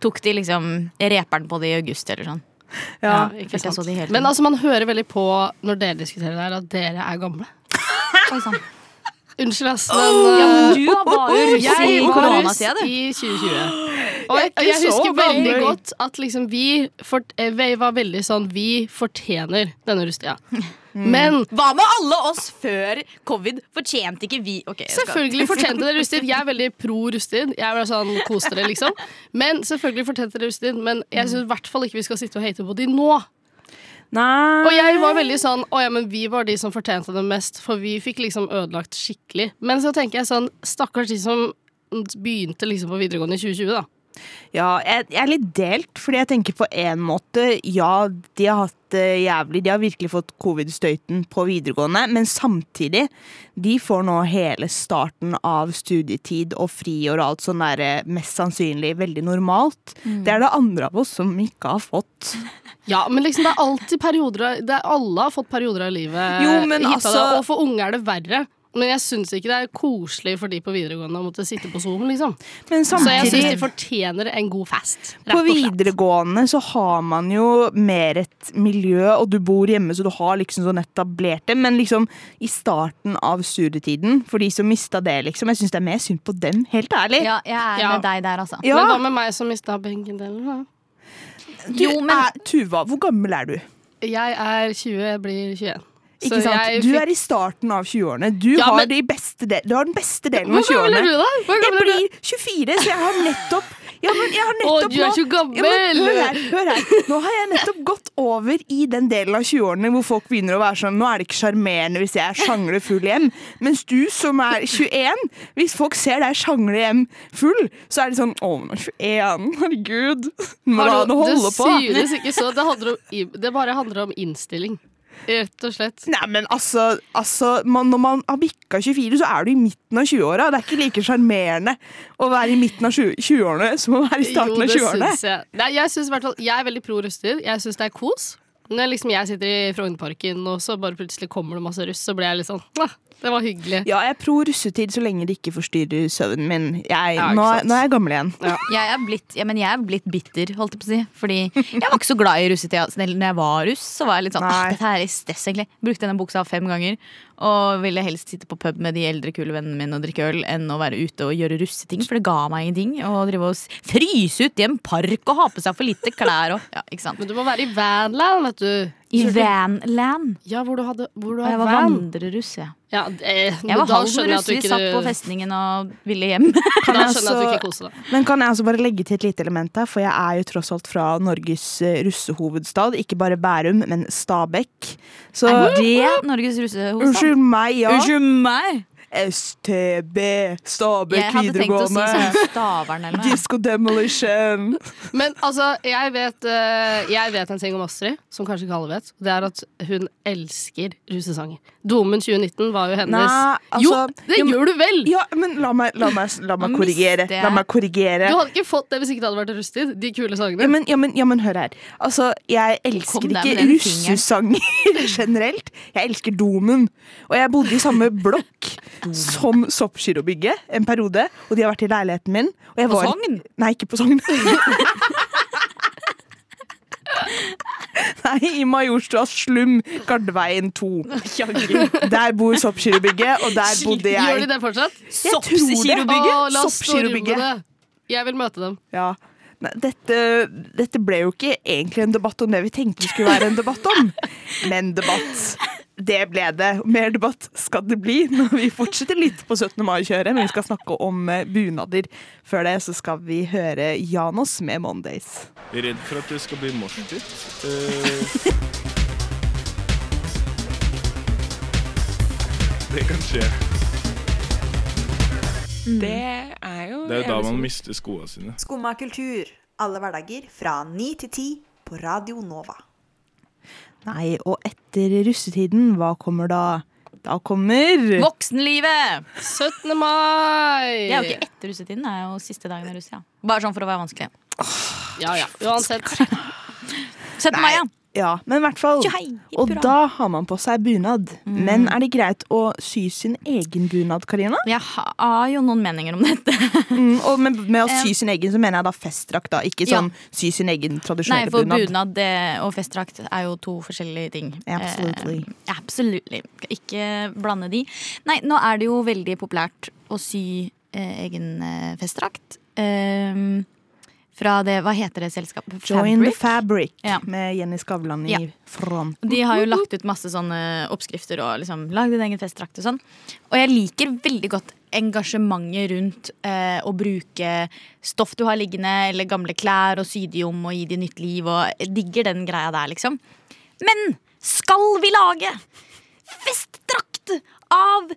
tok 0.00 0.20
de 0.24 0.32
liksom 0.40 0.70
reperen 1.00 1.48
på 1.50 1.58
det 1.60 1.74
i 1.74 1.78
august 1.80 2.08
eller 2.10 2.24
sånn. 2.24 2.40
Ja, 3.02 3.28
sant. 3.58 4.10
Men 4.14 4.26
altså, 4.28 4.44
man 4.46 4.56
hører 4.60 4.86
veldig 4.88 5.06
på 5.10 5.24
når 5.66 5.80
dere 5.80 5.98
diskuterer 5.98 6.36
det 6.36 6.44
her, 6.44 6.56
at 6.60 6.68
dere 6.72 7.02
er 7.06 7.18
gamle. 7.20 7.48
Oi, 8.30 8.40
sann. 8.44 8.60
Unnskyld, 9.40 9.70
ass, 9.70 9.86
Ja, 9.88 9.96
men 9.96 10.26
men 10.26 10.66
uh, 10.68 10.74
du 10.74 11.10
var 11.10 11.30
jo 11.32 11.44
russ 11.54 11.68
i 11.80 11.94
koronatida, 12.12 12.72
du. 12.76 12.82
i 12.84 12.98
2020. 13.16 14.00
Og 14.30 14.36
Jeg 14.38 14.52
jeg, 14.66 14.76
husker 14.84 15.14
veldig 15.16 15.54
godt 15.62 15.92
at 16.04 16.18
liksom 16.20 16.50
vi, 16.52 16.66
fort, 17.02 17.32
eh, 17.40 17.50
vi 17.56 17.70
var 17.80 17.96
veldig 17.96 18.20
sånn 18.26 18.46
Vi 18.52 18.86
fortjener 18.92 19.72
denne 19.88 20.04
russetida. 20.06 20.36
Mm. 20.52 20.68
Men 21.14 21.38
Hva 21.54 21.70
med 21.78 21.86
alle 21.96 22.20
oss 22.30 22.50
før 22.62 23.00
covid? 23.28 23.60
Fortjente 23.74 24.26
ikke 24.26 24.42
vi 24.44 24.56
okay, 24.70 24.90
Selvfølgelig 24.90 25.48
fortjente 25.48 25.86
dere 25.86 25.98
russetid. 26.00 26.26
Jeg 26.28 26.36
er 26.40 26.48
veldig 26.50 26.70
pro 26.82 27.00
russetid. 27.14 27.54
Jeg 27.56 27.66
er 27.80 27.90
sånn, 27.90 28.10
kos 28.26 28.48
dere, 28.50 28.66
liksom. 28.70 28.94
Men 29.32 29.62
selvfølgelig 29.66 30.08
fortjente 30.10 30.38
dere 30.38 30.50
russetid. 30.50 30.80
Men 30.82 31.04
jeg 31.14 31.30
syns 31.30 31.46
i 31.46 31.52
hvert 31.52 31.70
fall 31.70 31.86
ikke 31.86 32.00
vi 32.00 32.08
skal 32.10 32.20
sitte 32.20 32.42
og 32.42 32.46
hate 32.46 32.66
på 32.66 32.76
de 32.78 32.90
nå. 32.90 33.12
Nei 34.10 34.66
Og 34.66 34.72
jeg 34.74 34.98
var 34.98 35.14
veldig 35.14 35.36
sånn 35.38 35.60
Å 35.70 35.82
ja, 35.84 35.90
men 35.94 36.08
vi 36.10 36.24
var 36.30 36.48
de 36.48 36.56
som 36.58 36.72
fortjente 36.74 37.14
det 37.14 37.22
mest, 37.26 37.60
for 37.62 37.78
vi 37.78 37.94
fikk 38.02 38.24
liksom 38.24 38.48
ødelagt 38.50 38.98
skikkelig. 38.98 39.52
Men 39.62 39.82
så 39.84 39.94
tenker 39.94 40.20
jeg 40.20 40.30
sånn 40.30 40.50
Stakkars 40.66 41.12
de 41.12 41.18
som 41.22 41.50
begynte 41.90 42.68
liksom 42.68 42.90
på 42.92 43.00
videregående 43.00 43.34
i 43.38 43.42
2020, 43.42 43.70
da. 43.74 43.84
Ja, 44.52 44.80
jeg, 44.82 45.06
jeg 45.12 45.20
er 45.22 45.30
litt 45.30 45.46
delt, 45.54 46.00
fordi 46.00 46.18
jeg 46.18 46.28
tenker 46.32 46.56
på 46.58 46.66
en 46.70 47.02
måte 47.06 47.44
Ja, 47.62 48.08
de 48.10 48.48
har 48.50 48.64
hatt 48.66 48.76
det 48.90 49.20
jævlig. 49.22 49.60
De 49.62 49.70
har 49.70 49.78
virkelig 49.78 50.10
fått 50.10 50.32
covid-støyten 50.42 51.20
på 51.30 51.44
videregående, 51.46 52.08
men 52.10 52.26
samtidig 52.26 53.04
De 53.54 53.76
får 53.78 54.02
nå 54.08 54.16
hele 54.26 54.66
starten 54.72 55.36
av 55.46 55.70
studietid 55.76 56.56
og 56.58 56.72
friår 56.74 57.20
og 57.20 57.26
alt 57.28 57.44
sånn 57.46 57.62
der 57.62 57.84
eh, 57.84 58.02
mest 58.10 58.40
sannsynlig 58.40 58.96
veldig 58.98 59.22
normalt. 59.28 59.94
Det 60.02 60.32
er 60.32 60.42
det 60.42 60.50
andre 60.56 60.88
av 60.90 60.98
oss 61.04 61.14
som 61.20 61.30
ikke 61.38 61.76
har 61.76 61.84
fått. 61.84 62.32
Ja, 62.90 63.04
men 63.12 63.22
liksom 63.26 63.46
det 63.46 63.52
er 63.54 63.62
alltid 63.62 64.00
perioder 64.02 64.46
det 64.64 64.74
er, 64.74 64.86
Alle 64.88 65.26
har 65.28 65.34
fått 65.34 65.50
perioder 65.52 65.84
av 65.86 65.92
livet 65.94 66.40
Jo, 66.42 66.54
men 66.66 66.80
hit 66.86 66.96
altså- 66.96 67.36
Og 67.36 67.44
for 67.46 67.62
unge 67.62 67.84
er 67.84 67.94
det 67.94 68.00
verre. 68.06 68.46
Men 68.72 68.86
jeg 68.92 69.00
syns 69.02 69.32
ikke 69.34 69.48
det 69.50 69.56
er 69.64 69.70
koselig 69.74 70.36
for 70.38 70.46
de 70.52 70.60
på 70.62 70.70
videregående 70.70 71.18
å 71.18 71.24
måtte 71.26 71.42
sitte 71.44 71.66
på 71.72 71.80
Zoom. 71.82 72.04
liksom 72.06 72.36
Men 72.70 72.84
Så 72.86 73.00
jeg 73.02 73.26
syns 73.32 73.48
de 73.50 73.56
fortjener 73.58 74.30
en 74.30 74.48
god 74.52 74.68
fest. 74.70 75.16
På 75.26 75.40
videregående 75.42 76.44
så 76.48 76.60
har 76.62 77.02
man 77.02 77.30
jo 77.34 77.70
mer 77.74 78.18
et 78.22 78.52
miljø, 78.54 79.08
og 79.16 79.28
du 79.30 79.40
bor 79.40 79.66
hjemme, 79.66 79.90
så 79.90 80.06
du 80.06 80.10
har 80.14 80.36
liksom 80.38 80.64
sånn 80.68 80.78
etablert 80.84 81.42
det. 81.50 81.56
Men 81.58 81.76
liksom 81.78 82.06
i 82.40 82.46
starten 82.46 83.16
av 83.26 83.42
studietiden, 83.42 84.22
for 84.30 84.38
de 84.38 84.50
som 84.54 84.68
mista 84.70 85.00
det, 85.02 85.24
liksom, 85.26 85.48
jeg 85.50 85.56
syns 85.64 85.70
det 85.74 85.80
er 85.82 85.88
mer 85.90 85.98
synd 85.98 86.22
på 86.22 86.38
dem, 86.38 86.64
helt 86.70 86.90
ærlig. 86.94 87.24
Ja, 87.26 87.40
jeg 87.44 87.58
er 87.58 87.78
Ja. 87.82 87.92
med 87.96 88.02
deg 88.02 88.22
der, 88.22 88.38
altså. 88.38 88.60
Ja, 88.62 88.76
Men 88.76 88.86
hva 88.86 88.98
med 89.02 89.12
meg 89.18 89.34
som 89.34 89.48
mista 89.48 89.78
begge 89.78 90.16
deler? 90.16 90.44
da? 90.46 90.64
du, 91.66 91.74
Jo, 91.82 92.00
men- 92.00 92.10
er, 92.16 92.30
Tuva, 92.44 92.84
hvor 92.86 92.98
gammel 93.00 93.32
er 93.34 93.44
du? 93.46 93.60
Jeg 94.02 94.32
er 94.38 94.72
20, 94.72 95.00
jeg 95.02 95.20
blir 95.22 95.56
21. 95.56 95.82
Så 96.20 96.28
Ikke 96.36 96.42
sant? 96.44 96.60
jeg 96.68 96.82
Du 96.84 96.94
er 97.00 97.08
i 97.08 97.14
starten 97.16 97.70
av 97.72 97.84
20-årene. 97.88 98.28
Du, 98.38 98.50
Ja, 98.58 98.64
har 98.64 98.76
men- 98.76 98.88
de 98.88 99.02
du 99.64 99.74
har 99.74 99.84
den 99.88 99.94
beste 99.94 100.28
delen 100.30 100.52
av 100.52 100.60
gammel 100.60 100.68
er 100.68 100.76
20-årene. 100.76 101.02
du, 101.02 101.12
da? 101.16 101.28
Hvor 101.46 101.56
Jeg 101.56 101.72
er 101.72 101.78
blir 101.80 102.08
24, 102.22 102.78
så 102.78 102.84
jeg 102.84 102.98
har 103.00 103.12
nettopp 103.24 103.64
ja, 104.02 104.12
men 104.16 104.32
jeg 104.32 104.40
har 104.40 104.54
Å, 104.64 104.88
du 104.88 104.96
er 104.96 105.08
nå- 105.08 105.12
så 105.12 105.24
gammel! 105.28 105.56
Ja, 105.56 105.62
men 105.62 105.96
hør 106.00 106.20
her, 106.24 106.36
hør 106.50 106.68
her. 106.72 106.84
Nå 107.10 107.16
har 107.20 107.30
jeg 107.36 107.48
nettopp 107.50 107.80
gått 107.84 108.08
over 108.16 108.56
i 108.72 108.86
den 108.86 109.08
delen 109.10 109.34
av 109.36 109.42
20-årene 109.44 109.90
hvor 109.92 110.02
folk 110.08 110.28
begynner 110.30 110.56
å 110.56 110.60
være 110.62 110.78
sånn 110.80 110.96
Nå 110.96 111.04
er 111.10 111.18
det 111.18 111.26
ikke 111.28 111.36
sjarmerende 111.40 112.00
hvis 112.00 112.16
jeg 112.16 112.34
sjangler 112.46 112.80
full 112.80 113.00
hjem. 113.04 113.30
Mens 113.60 113.84
du 113.84 114.08
som 114.08 114.40
er 114.40 114.64
21, 114.64 115.20
hvis 115.56 115.74
folk 115.76 115.94
ser 115.94 116.20
deg 116.24 116.32
sjangle 116.34 116.80
hjem 116.80 117.02
full, 117.32 117.68
så 117.92 118.06
er 118.06 118.10
det 118.14 118.20
sånn 118.22 118.32
Å, 118.40 118.54
hun 118.56 118.70
er 118.72 118.80
21. 118.88 119.52
Herregud. 119.60 120.30
Nå 120.64 120.76
må 120.80 120.88
han 120.88 121.10
holde 121.10 121.36
det 121.44 121.56
på. 121.60 121.68
synes 122.00 122.16
ikke 122.22 122.32
så. 122.32 122.54
Det, 122.56 122.64
handler 122.72 122.94
om, 122.96 123.30
det 123.36 123.52
bare 123.52 123.74
handler 123.76 124.02
om 124.08 124.12
innstilling. 124.16 124.78
Rett 125.28 125.66
og 125.68 125.74
slett. 125.74 126.06
Nei, 126.10 126.22
men 126.32 126.46
altså, 126.50 126.98
altså 127.16 127.50
man, 127.68 127.90
Når 127.92 128.00
man 128.02 128.22
har 128.28 128.38
bikka 128.40 128.80
24, 128.80 129.20
så 129.20 129.28
er 129.28 129.46
du 129.46 129.52
i 129.52 129.58
midten 129.58 130.00
av 130.00 130.08
20-åra. 130.08 130.48
Det 130.50 130.60
er 130.60 130.66
ikke 130.66 130.80
like 130.80 131.04
sjarmerende 131.06 131.76
å 132.18 132.30
være 132.32 132.54
i 132.54 132.60
midten 132.60 132.88
av 132.88 132.94
20 132.96 133.18
20-årene 133.20 133.80
som 133.80 133.98
å 133.98 134.04
være 134.06 134.20
i 134.22 134.30
starten 134.30 134.64
av 134.64 134.72
20-årene. 134.72 135.10
syns 135.12 135.26
jeg. 135.28 135.48
Nei, 135.60 135.70
jeg, 135.76 135.94
synes, 135.94 136.12
hvert 136.14 136.28
fall, 136.28 136.38
jeg 136.40 136.54
er 136.56 136.68
veldig 136.70 136.84
pro 136.86 137.00
russetid. 137.04 137.44
Jeg 137.46 137.64
syns 137.66 137.80
det 137.80 137.90
er 137.90 137.94
kos. 137.94 138.30
Når 138.70 138.92
liksom 138.92 139.10
jeg 139.10 139.26
sitter 139.32 139.50
i 139.50 139.72
Frognerparken, 139.74 140.44
og 140.46 140.60
så 140.62 140.76
bare 140.78 140.98
plutselig 140.98 141.28
kommer 141.32 141.58
det 141.58 141.64
masse 141.64 141.86
russ, 141.88 142.02
så 142.06 142.14
blir 142.14 142.28
jeg 142.30 142.40
litt 142.40 142.50
sånn 142.50 142.62
«Ah, 142.78 142.92
Det 143.20 143.30
var 143.32 143.44
hyggelig. 143.44 143.82
Ja, 143.88 144.00
jeg 144.06 144.14
er 144.14 144.18
pro 144.20 144.36
russetid 144.48 144.92
så 144.94 145.02
lenge 145.04 145.26
det 145.28 145.36
ikke 145.38 145.52
forstyrrer 145.58 146.08
søvnen 146.12 146.48
min. 146.48 146.68
Jeg, 146.88 147.16
Ja, 147.18 147.30
nå, 147.36 147.46
nå 147.68 147.76
er 147.76 147.84
jeg 147.84 147.92
gammel 147.92 148.14
igjen. 148.16 148.30
Jeg 148.72 148.92
er 148.94 149.02
blitt, 149.06 149.36
ja, 149.36 149.44
men 149.48 149.60
jeg 149.60 149.68
er 149.70 149.82
blitt 149.84 150.06
bitter, 150.10 150.54
holdt 150.56 150.76
jeg 150.76 150.80
på 150.82 150.88
å 150.88 150.92
si. 150.92 151.00
Fordi 151.20 151.40
jeg 151.44 151.84
var 151.84 151.98
ikke 151.98 152.08
så 152.10 152.16
glad 152.20 152.44
i 152.44 152.50
russetida. 152.52 152.86
Når 152.96 153.16
jeg 153.30 153.38
var 153.40 153.66
russ, 153.68 153.84
så 154.00 154.08
var 154.08 154.20
jeg 154.20 154.28
litt 154.28 154.38
sånn 154.38 154.46
ah, 154.48 154.62
Dette 154.72 154.86
her 154.86 155.04
er 155.04 155.10
stress, 155.12 155.44
egentlig. 155.50 155.68
Brukte 155.84 156.06
denne 156.06 156.20
buksa 156.20 156.44
fem 156.48 156.68
ganger. 156.70 156.96
Og 157.40 157.80
ville 157.84 158.02
helst 158.04 158.28
sitte 158.32 158.48
på 158.48 158.58
pub 158.60 158.80
med 158.84 158.96
de 158.96 159.06
eldre, 159.08 159.32
kule 159.32 159.54
vennene 159.56 159.78
mine 159.80 159.96
og 159.96 160.04
drikke 160.04 160.26
øl 160.28 160.42
enn 160.44 160.66
å 160.72 160.76
være 160.80 160.98
ute 161.00 161.28
og 161.28 161.36
gjøre 161.36 161.56
russeting. 161.62 162.02
For 162.04 162.18
det 162.18 162.24
ga 162.28 162.38
meg 162.52 162.66
ingenting. 162.68 162.98
Å 163.04 163.24
drive 163.28 163.52
og 163.52 163.78
fryse 163.88 164.48
ut 164.48 164.60
i 164.60 164.66
en 164.68 164.76
park 164.76 165.24
og 165.30 165.38
ha 165.40 165.46
på 165.52 165.64
seg 165.64 165.76
for 165.76 165.88
lite 165.88 166.12
klær 166.16 166.56
og 166.58 166.66
Ja, 166.76 166.82
ikke 166.92 167.04
sant. 167.06 167.20
Men 167.20 167.30
du 167.30 167.36
må 167.36 167.44
være 167.48 167.64
i 167.64 167.70
vanland, 167.76 168.48
vet 168.50 168.60
du. 168.64 168.96
I 169.10 169.24
vanland. 169.34 170.36
Ja, 170.46 170.60
hvor 170.62 170.76
du, 170.78 170.84
hadde, 170.86 171.08
hvor 171.18 171.34
du 171.34 171.42
Og 171.42 171.48
jeg 171.50 171.58
var 171.58 171.66
van. 171.66 171.94
vandreruss, 171.96 172.52
jeg. 172.60 172.68
Ja, 172.90 173.04
eh, 173.22 173.54
Jeg 173.66 173.78
var 173.78 173.86
halv 173.86 174.06
russ. 174.06 174.48
Vi 174.48 174.60
satt 174.62 174.84
på 174.94 175.00
festningen 175.02 175.50
og 175.54 175.90
ville 176.06 176.26
hjem. 176.30 176.46
Kan 176.84 176.94
Da 176.96 177.04
jeg 177.08 177.14
skjønner 177.14 177.14
jeg 177.14 177.14
at 177.14 177.14
du 177.14 177.26
altså- 177.26 177.40
ikke 177.48 177.64
koser 177.64 177.88
deg. 177.88 177.92
Men 178.12 178.24
kan 178.24 178.38
jeg 178.44 178.48
altså 178.54 178.66
bare 178.66 178.82
legge 178.82 179.04
til 179.06 179.14
et 179.18 179.26
lite 179.28 179.40
element 179.46 179.76
her, 179.82 179.86
for 179.90 180.00
jeg 180.04 180.10
er 180.14 180.38
jo 180.40 180.46
tross 180.52 180.70
alt 180.74 180.90
fra 180.90 181.06
Norges 181.22 181.66
eh, 181.82 182.00
russehovedstad. 182.06 182.94
Ikke 183.02 183.18
bare 183.18 183.38
Bærum, 183.38 183.82
men 183.86 184.06
Stabekk. 184.10 184.94
Så 185.32 185.50
Er 185.50 185.74
det 185.74 186.26
Norges 186.26 186.58
russehovedstad? 186.58 187.02
Unnskyld 187.06 187.38
meg, 187.38 187.78
ja. 187.82 187.94
Unnskyld 187.94 188.26
meg! 188.46 188.84
STB, 189.10 190.18
Stabekk 190.62 191.18
Jeg 191.18 191.32
hadde 191.34 191.54
tenkt 191.56 191.74
å 191.74 191.86
si 191.88 191.94
videregående. 191.96 192.04
sånn 192.30 192.50
Stavern 192.52 193.04
eller 193.08 193.18
noe. 193.18 193.30
Disco 193.32 193.58
Demolition. 193.58 194.68
Men 195.18 195.34
altså, 195.42 195.72
jeg 195.86 196.12
vet, 196.14 196.46
eh, 196.46 197.10
jeg 197.10 197.34
vet 197.34 197.50
en 197.50 197.58
ting 197.62 197.74
om 197.74 197.82
Astrid, 197.86 198.20
som 198.30 198.46
kanskje 198.46 198.68
ikke 198.68 198.76
alle 198.78 198.94
vet. 199.00 199.10
Det 199.18 199.32
er 199.34 199.46
at 199.48 199.64
hun 199.88 200.06
elsker 200.30 200.94
russesanger. 201.10 201.58
Domen 201.90 202.20
2019 202.22 202.70
var 202.74 202.90
jo 202.92 202.98
hennes 203.00 203.16
Nei, 203.16 203.56
altså- 203.72 203.82
Jo, 203.82 204.06
det 204.28 204.38
Jo, 204.38 204.46
gjør 204.52 204.66
du 204.70 204.74
vel! 204.78 204.98
Ja, 205.10 205.24
men 205.34 205.56
la 205.62 205.72
meg, 205.72 205.96
la 205.98 206.10
meg, 206.14 206.30
la 206.46 206.56
meg 206.60 206.76
korrigere. 206.76 207.26
La 207.42 207.50
meg 207.50 207.66
korrigere. 207.66 208.28
Du 208.30 208.36
hadde 208.38 208.52
ikke 208.54 208.66
fått 208.68 208.90
det 208.92 209.00
hvis 209.02 209.10
ikke 209.14 209.24
det 209.24 209.30
hadde 209.30 209.40
vært 209.42 209.54
russetid. 209.56 209.94
De 210.00 210.12
kule 210.14 210.36
sangene. 210.38 210.60
Ja 210.62 210.68
men, 210.70 210.84
ja, 210.86 210.96
men, 211.00 211.16
ja, 211.16 211.24
men 211.26 211.40
hør 211.42 211.56
her. 211.64 211.74
Altså, 212.00 212.30
jeg 212.52 212.78
elsker 212.84 213.26
ikke 213.32 213.66
russesanger 213.72 215.02
generelt. 215.18 215.72
Jeg 215.96 216.10
elsker 216.12 216.36
Domen. 216.36 216.86
Og 217.30 217.36
jeg 217.40 217.50
bodde 217.50 217.74
i 217.74 217.82
samme 217.82 218.10
blokk 218.28 218.70
som 219.16 219.66
Soppgirobygget 219.70 220.66
en 220.72 220.86
periode. 220.88 221.26
Og 221.48 221.56
de 221.56 221.64
har 221.64 221.72
vært 221.72 221.86
i 221.86 221.90
leiligheten 221.92 222.32
min. 222.34 222.50
Og 222.74 222.82
jeg 222.82 222.90
På 222.90 222.98
var, 223.00 223.10
Sogn? 223.12 223.40
Nei, 223.60 223.70
ikke 223.76 223.90
på 223.90 224.00
Sogn. 224.00 224.20
Nei, 228.24 228.38
i 228.60 228.64
Majorstuas 228.68 229.32
slum, 229.44 229.80
Gardveien 230.08 230.70
2. 230.76 230.90
Der 232.12 232.36
bor 232.38 232.54
Soppgirobygget, 232.60 233.42
og 233.46 233.56
der 233.56 233.74
bodde 233.84 234.12
Gjør 234.14 234.44
de 234.44 234.48
det 234.52 234.60
fortsatt? 234.62 235.02
Jeg 235.08 235.34
storme 235.34 236.52
Soppgirobygget. 236.60 237.66
Jeg 238.10 238.26
vil 238.26 238.38
møte 238.38 238.62
dem. 238.62 238.78
Ja. 238.94 239.12
Nei, 239.60 239.74
dette, 239.76 240.16
dette 240.78 241.00
ble 241.04 241.18
jo 241.26 241.34
ikke 241.34 241.52
egentlig 241.58 242.06
en 242.06 242.14
debatt 242.14 242.40
om 242.42 242.54
det 242.54 242.62
vi 242.64 242.70
tenkte 242.72 243.04
det 243.04 243.10
skulle 243.12 243.28
være 243.34 243.50
en 243.50 243.58
debatt 243.58 243.90
om. 243.92 244.08
Men 244.72 244.94
debatt. 244.96 245.42
Det 246.00 246.20
ble 246.32 246.46
det. 246.56 246.70
Mer 246.88 247.10
debatt 247.12 247.50
skal 247.58 247.84
det 247.84 247.98
bli 248.00 248.22
når 248.32 248.54
vi 248.56 248.70
fortsetter 248.72 249.18
litt 249.18 249.42
på 249.48 249.56
17. 249.56 249.84
mai-kjøret. 249.84 250.32
Men 250.32 250.46
vi 250.46 250.52
skal 250.52 250.64
snakke 250.70 250.96
om 251.02 251.28
eh, 251.28 251.44
bunader. 251.44 252.08
Før 252.46 252.64
det 252.68 252.76
så 252.86 252.92
skal 252.96 253.20
vi 253.26 253.42
høre 253.50 253.92
Janos 254.00 254.60
med 254.64 254.80
Mondays. 254.86 255.28
Redd 255.74 256.00
for 256.08 256.22
at 256.22 256.32
det 256.32 256.40
skal 256.40 256.58
bli 256.62 256.72
morsdytt. 256.80 257.24
Uh... 257.64 257.68
det 262.96 263.06
kan 263.10 263.20
skje. 263.28 263.44
Det 266.00 266.16
er 266.62 266.84
jo 266.90 267.06
Det 267.08 267.16
er 267.16 267.24
jo 267.24 267.32
da 267.32 267.40
man 267.44 267.60
mister 267.60 267.96
skoene 267.96 268.28
sine. 268.28 268.54
Skumma 268.60 268.94
kultur. 269.00 269.44
Alle 269.80 270.00
hverdager 270.00 270.48
fra 270.52 270.84
9 270.84 271.14
til 271.24 271.30
10 271.30 271.50
på 271.88 272.00
Radio 272.02 272.40
Nova. 272.44 272.89
Nei, 274.08 274.38
og 274.48 274.56
etter 274.64 275.18
russetiden, 275.26 275.94
hva 276.00 276.14
kommer 276.20 276.48
da? 276.50 276.62
Da 277.20 277.36
kommer 277.44 278.00
Voksenlivet! 278.22 279.26
17. 279.44 279.92
mai! 279.98 281.10
Det 281.10 281.12
er 281.12 281.18
jo 281.18 281.34
ikke 281.34 281.48
etter 281.50 281.72
russetiden, 281.72 282.04
det 282.06 282.12
er 282.16 282.22
jo 282.24 282.38
siste 282.40 282.70
dagen 282.72 282.88
av 282.88 282.96
Russia. 282.96 283.20
Bare 283.44 283.64
sånn 283.66 283.76
for 283.76 283.84
å 283.84 283.90
være 283.90 284.06
vanskelig. 284.06 284.30
Ja, 285.20 285.34
ja. 285.36 285.48
Uansett. 285.68 286.08
17. 286.16 287.60
mai, 287.60 287.74
ja. 287.76 287.84
Ja, 288.12 288.40
men 288.44 288.58
i 288.58 288.62
hvert 288.64 288.78
fall. 288.80 289.04
Og 289.54 289.70
da 289.84 290.08
har 290.10 290.28
man 290.34 290.46
på 290.50 290.56
seg 290.58 290.82
bunad. 290.82 291.30
Men 291.46 291.84
er 291.92 292.02
det 292.02 292.08
greit 292.10 292.42
å 292.50 292.72
sy 292.82 293.04
sin 293.14 293.36
egen 293.46 293.84
bunad, 293.92 294.24
Karina? 294.26 294.58
Jeg 294.66 294.82
har 294.82 295.44
jo 295.52 295.62
noen 295.62 295.82
meninger 295.84 296.18
om 296.18 296.24
dette. 296.26 296.56
Mm, 296.90 297.20
og 297.22 297.38
med, 297.38 297.54
med 297.70 297.84
å 297.84 297.88
Eh, 297.88 298.00
sy 298.02 298.12
sin 298.18 298.28
egen, 298.32 298.50
så 298.50 298.58
mener 298.58 298.80
jeg 298.80 298.86
da 298.88 298.92
festdrakt, 298.92 299.48
da. 299.52 299.60
Ikke 299.64 299.86
Ja. 299.86 300.00
sånn 300.00 300.08
sy 300.34 300.50
sin 300.52 300.68
egen 300.68 300.98
tradisjonelle 301.00 301.46
bunad. 301.52 301.68
Nei, 301.70 301.76
for 301.78 301.86
bunad. 301.86 301.86
bunad 301.86 302.14
det, 302.16 302.60
og 302.64 302.72
festdrakt 302.74 303.20
er 303.30 303.44
jo 303.46 303.54
to 303.62 303.76
forskjellige 303.86 304.32
ting. 304.34 304.48
Absolutely. 304.66 305.38
Eh, 305.46 305.74
absolutely. 305.78 306.40
Ikke 306.68 307.30
blande 307.38 307.70
de. 307.70 307.84
Nei, 308.26 308.40
nå 308.42 308.58
er 308.58 308.78
det 308.82 308.90
jo 308.90 308.98
veldig 309.06 309.38
populært 309.38 309.92
å 310.10 310.18
sy 310.20 310.42
eh, 310.92 311.14
egen 311.28 311.62
eh, 311.62 311.94
festdrakt. 312.02 312.58
Eh, 312.74 313.62
fra 314.40 314.56
det, 314.64 314.78
hva 314.82 314.94
heter 314.96 315.26
det 315.26 315.30
selskapet? 315.34 315.76
Join 315.90 316.24
the 316.24 316.32
Fabric? 316.32 316.40
fabric 316.40 317.06
Ja. 317.06 317.18
med 317.28 317.54
Jenny 317.58 317.76
Skavlan 317.78 318.24
i 318.26 318.32
Ja. 318.32 318.40
front. 318.66 319.18
De 319.20 319.42
har 319.44 319.60
jo 319.60 319.66
lagt 319.68 319.92
ut 319.92 320.04
masse 320.08 320.30
sånne 320.32 320.88
oppskrifter 320.90 321.42
og 321.44 321.60
liksom 321.60 321.90
lagd 321.92 322.14
en 322.16 322.24
egen 322.24 322.40
festdrakt 322.40 322.80
og 322.80 322.84
sånn. 322.88 323.00
Og 323.52 323.58
jeg 323.60 323.68
liker 323.68 324.16
veldig 324.24 324.50
godt 324.56 324.72
engasjementet 324.96 325.90
rundt 325.92 326.30
eh, 326.42 326.80
å 326.82 326.90
bruke 326.96 327.68
stoff 328.02 328.32
du 328.36 328.44
har 328.48 328.56
liggende, 328.58 329.10
eller 329.12 329.28
gamle 329.30 329.54
klær, 329.54 330.00
og 330.02 330.06
sy 330.08 330.24
de 330.26 330.42
om 330.48 330.64
og 330.66 330.72
gi 330.74 330.84
de 330.90 330.96
nytt 330.96 331.20
liv. 331.22 331.46
Og 331.46 331.70
jeg 331.78 331.92
digger 331.94 332.24
den 332.32 332.44
greia 332.48 332.72
der, 332.74 332.88
liksom. 332.90 333.20
Men 333.84 334.16
skal 334.40 334.98
vi 335.04 335.12
lage 335.14 335.52
festdrakt 336.40 337.36
av 337.74 338.14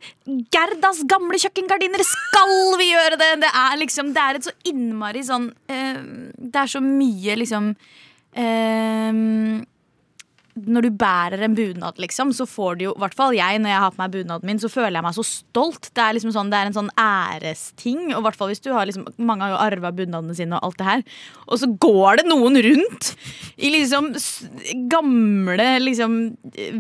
Gerdas 0.54 1.04
gamle 1.10 1.40
kjøkkengardiner? 1.42 2.04
Skal 2.08 2.56
vi 2.80 2.90
gjøre 2.92 3.20
det? 3.22 3.32
Det 3.44 3.52
er 3.64 3.78
liksom, 3.82 4.14
det 4.16 4.24
er 4.24 4.40
et 4.40 4.48
så 4.50 4.56
innmari 4.70 5.24
sånn 5.26 5.52
eh, 5.72 6.00
Det 6.38 6.64
er 6.64 6.72
så 6.74 6.82
mye 6.84 7.38
liksom 7.42 7.74
eh, 8.34 9.22
når 10.54 10.86
du 10.86 10.90
bærer 11.02 11.42
en 11.48 11.56
bunad, 11.58 11.98
liksom, 11.98 12.30
så 12.36 12.46
får 12.46 12.76
du 12.78 12.84
jo 12.86 12.92
I 12.94 13.02
hvert 13.02 13.16
fall 13.18 13.34
jeg, 13.34 13.58
når 13.64 13.72
jeg 13.74 13.82
har 13.84 13.94
på 13.96 14.02
meg 14.04 14.12
bunaden 14.14 14.46
min, 14.50 14.60
så 14.62 14.70
føler 14.70 15.00
jeg 15.00 15.06
meg 15.08 15.16
så 15.18 15.26
stolt. 15.26 15.90
Det 15.90 16.04
er 16.04 16.14
liksom 16.18 16.34
sånn, 16.36 16.52
det 16.54 16.60
er 16.60 16.70
en 16.70 16.76
sånn 16.78 16.92
æresting. 17.00 18.04
Og 18.14 18.22
hvert 18.28 18.38
fall 18.38 18.52
hvis 18.52 18.62
du 18.62 18.70
har 18.76 18.86
liksom 18.90 19.08
Mange 19.18 19.48
har 19.48 19.56
jo 19.56 19.62
arva 19.66 19.92
bunadene 19.96 20.36
sine 20.38 20.60
og 20.60 20.70
alt 20.70 20.78
det 20.82 20.90
her. 20.90 21.04
Og 21.48 21.62
så 21.64 21.70
går 21.88 22.22
det 22.22 22.28
noen 22.30 22.60
rundt 22.68 23.14
i 23.58 23.72
liksom 23.74 24.12
gamle 24.92 25.68
liksom 25.84 26.20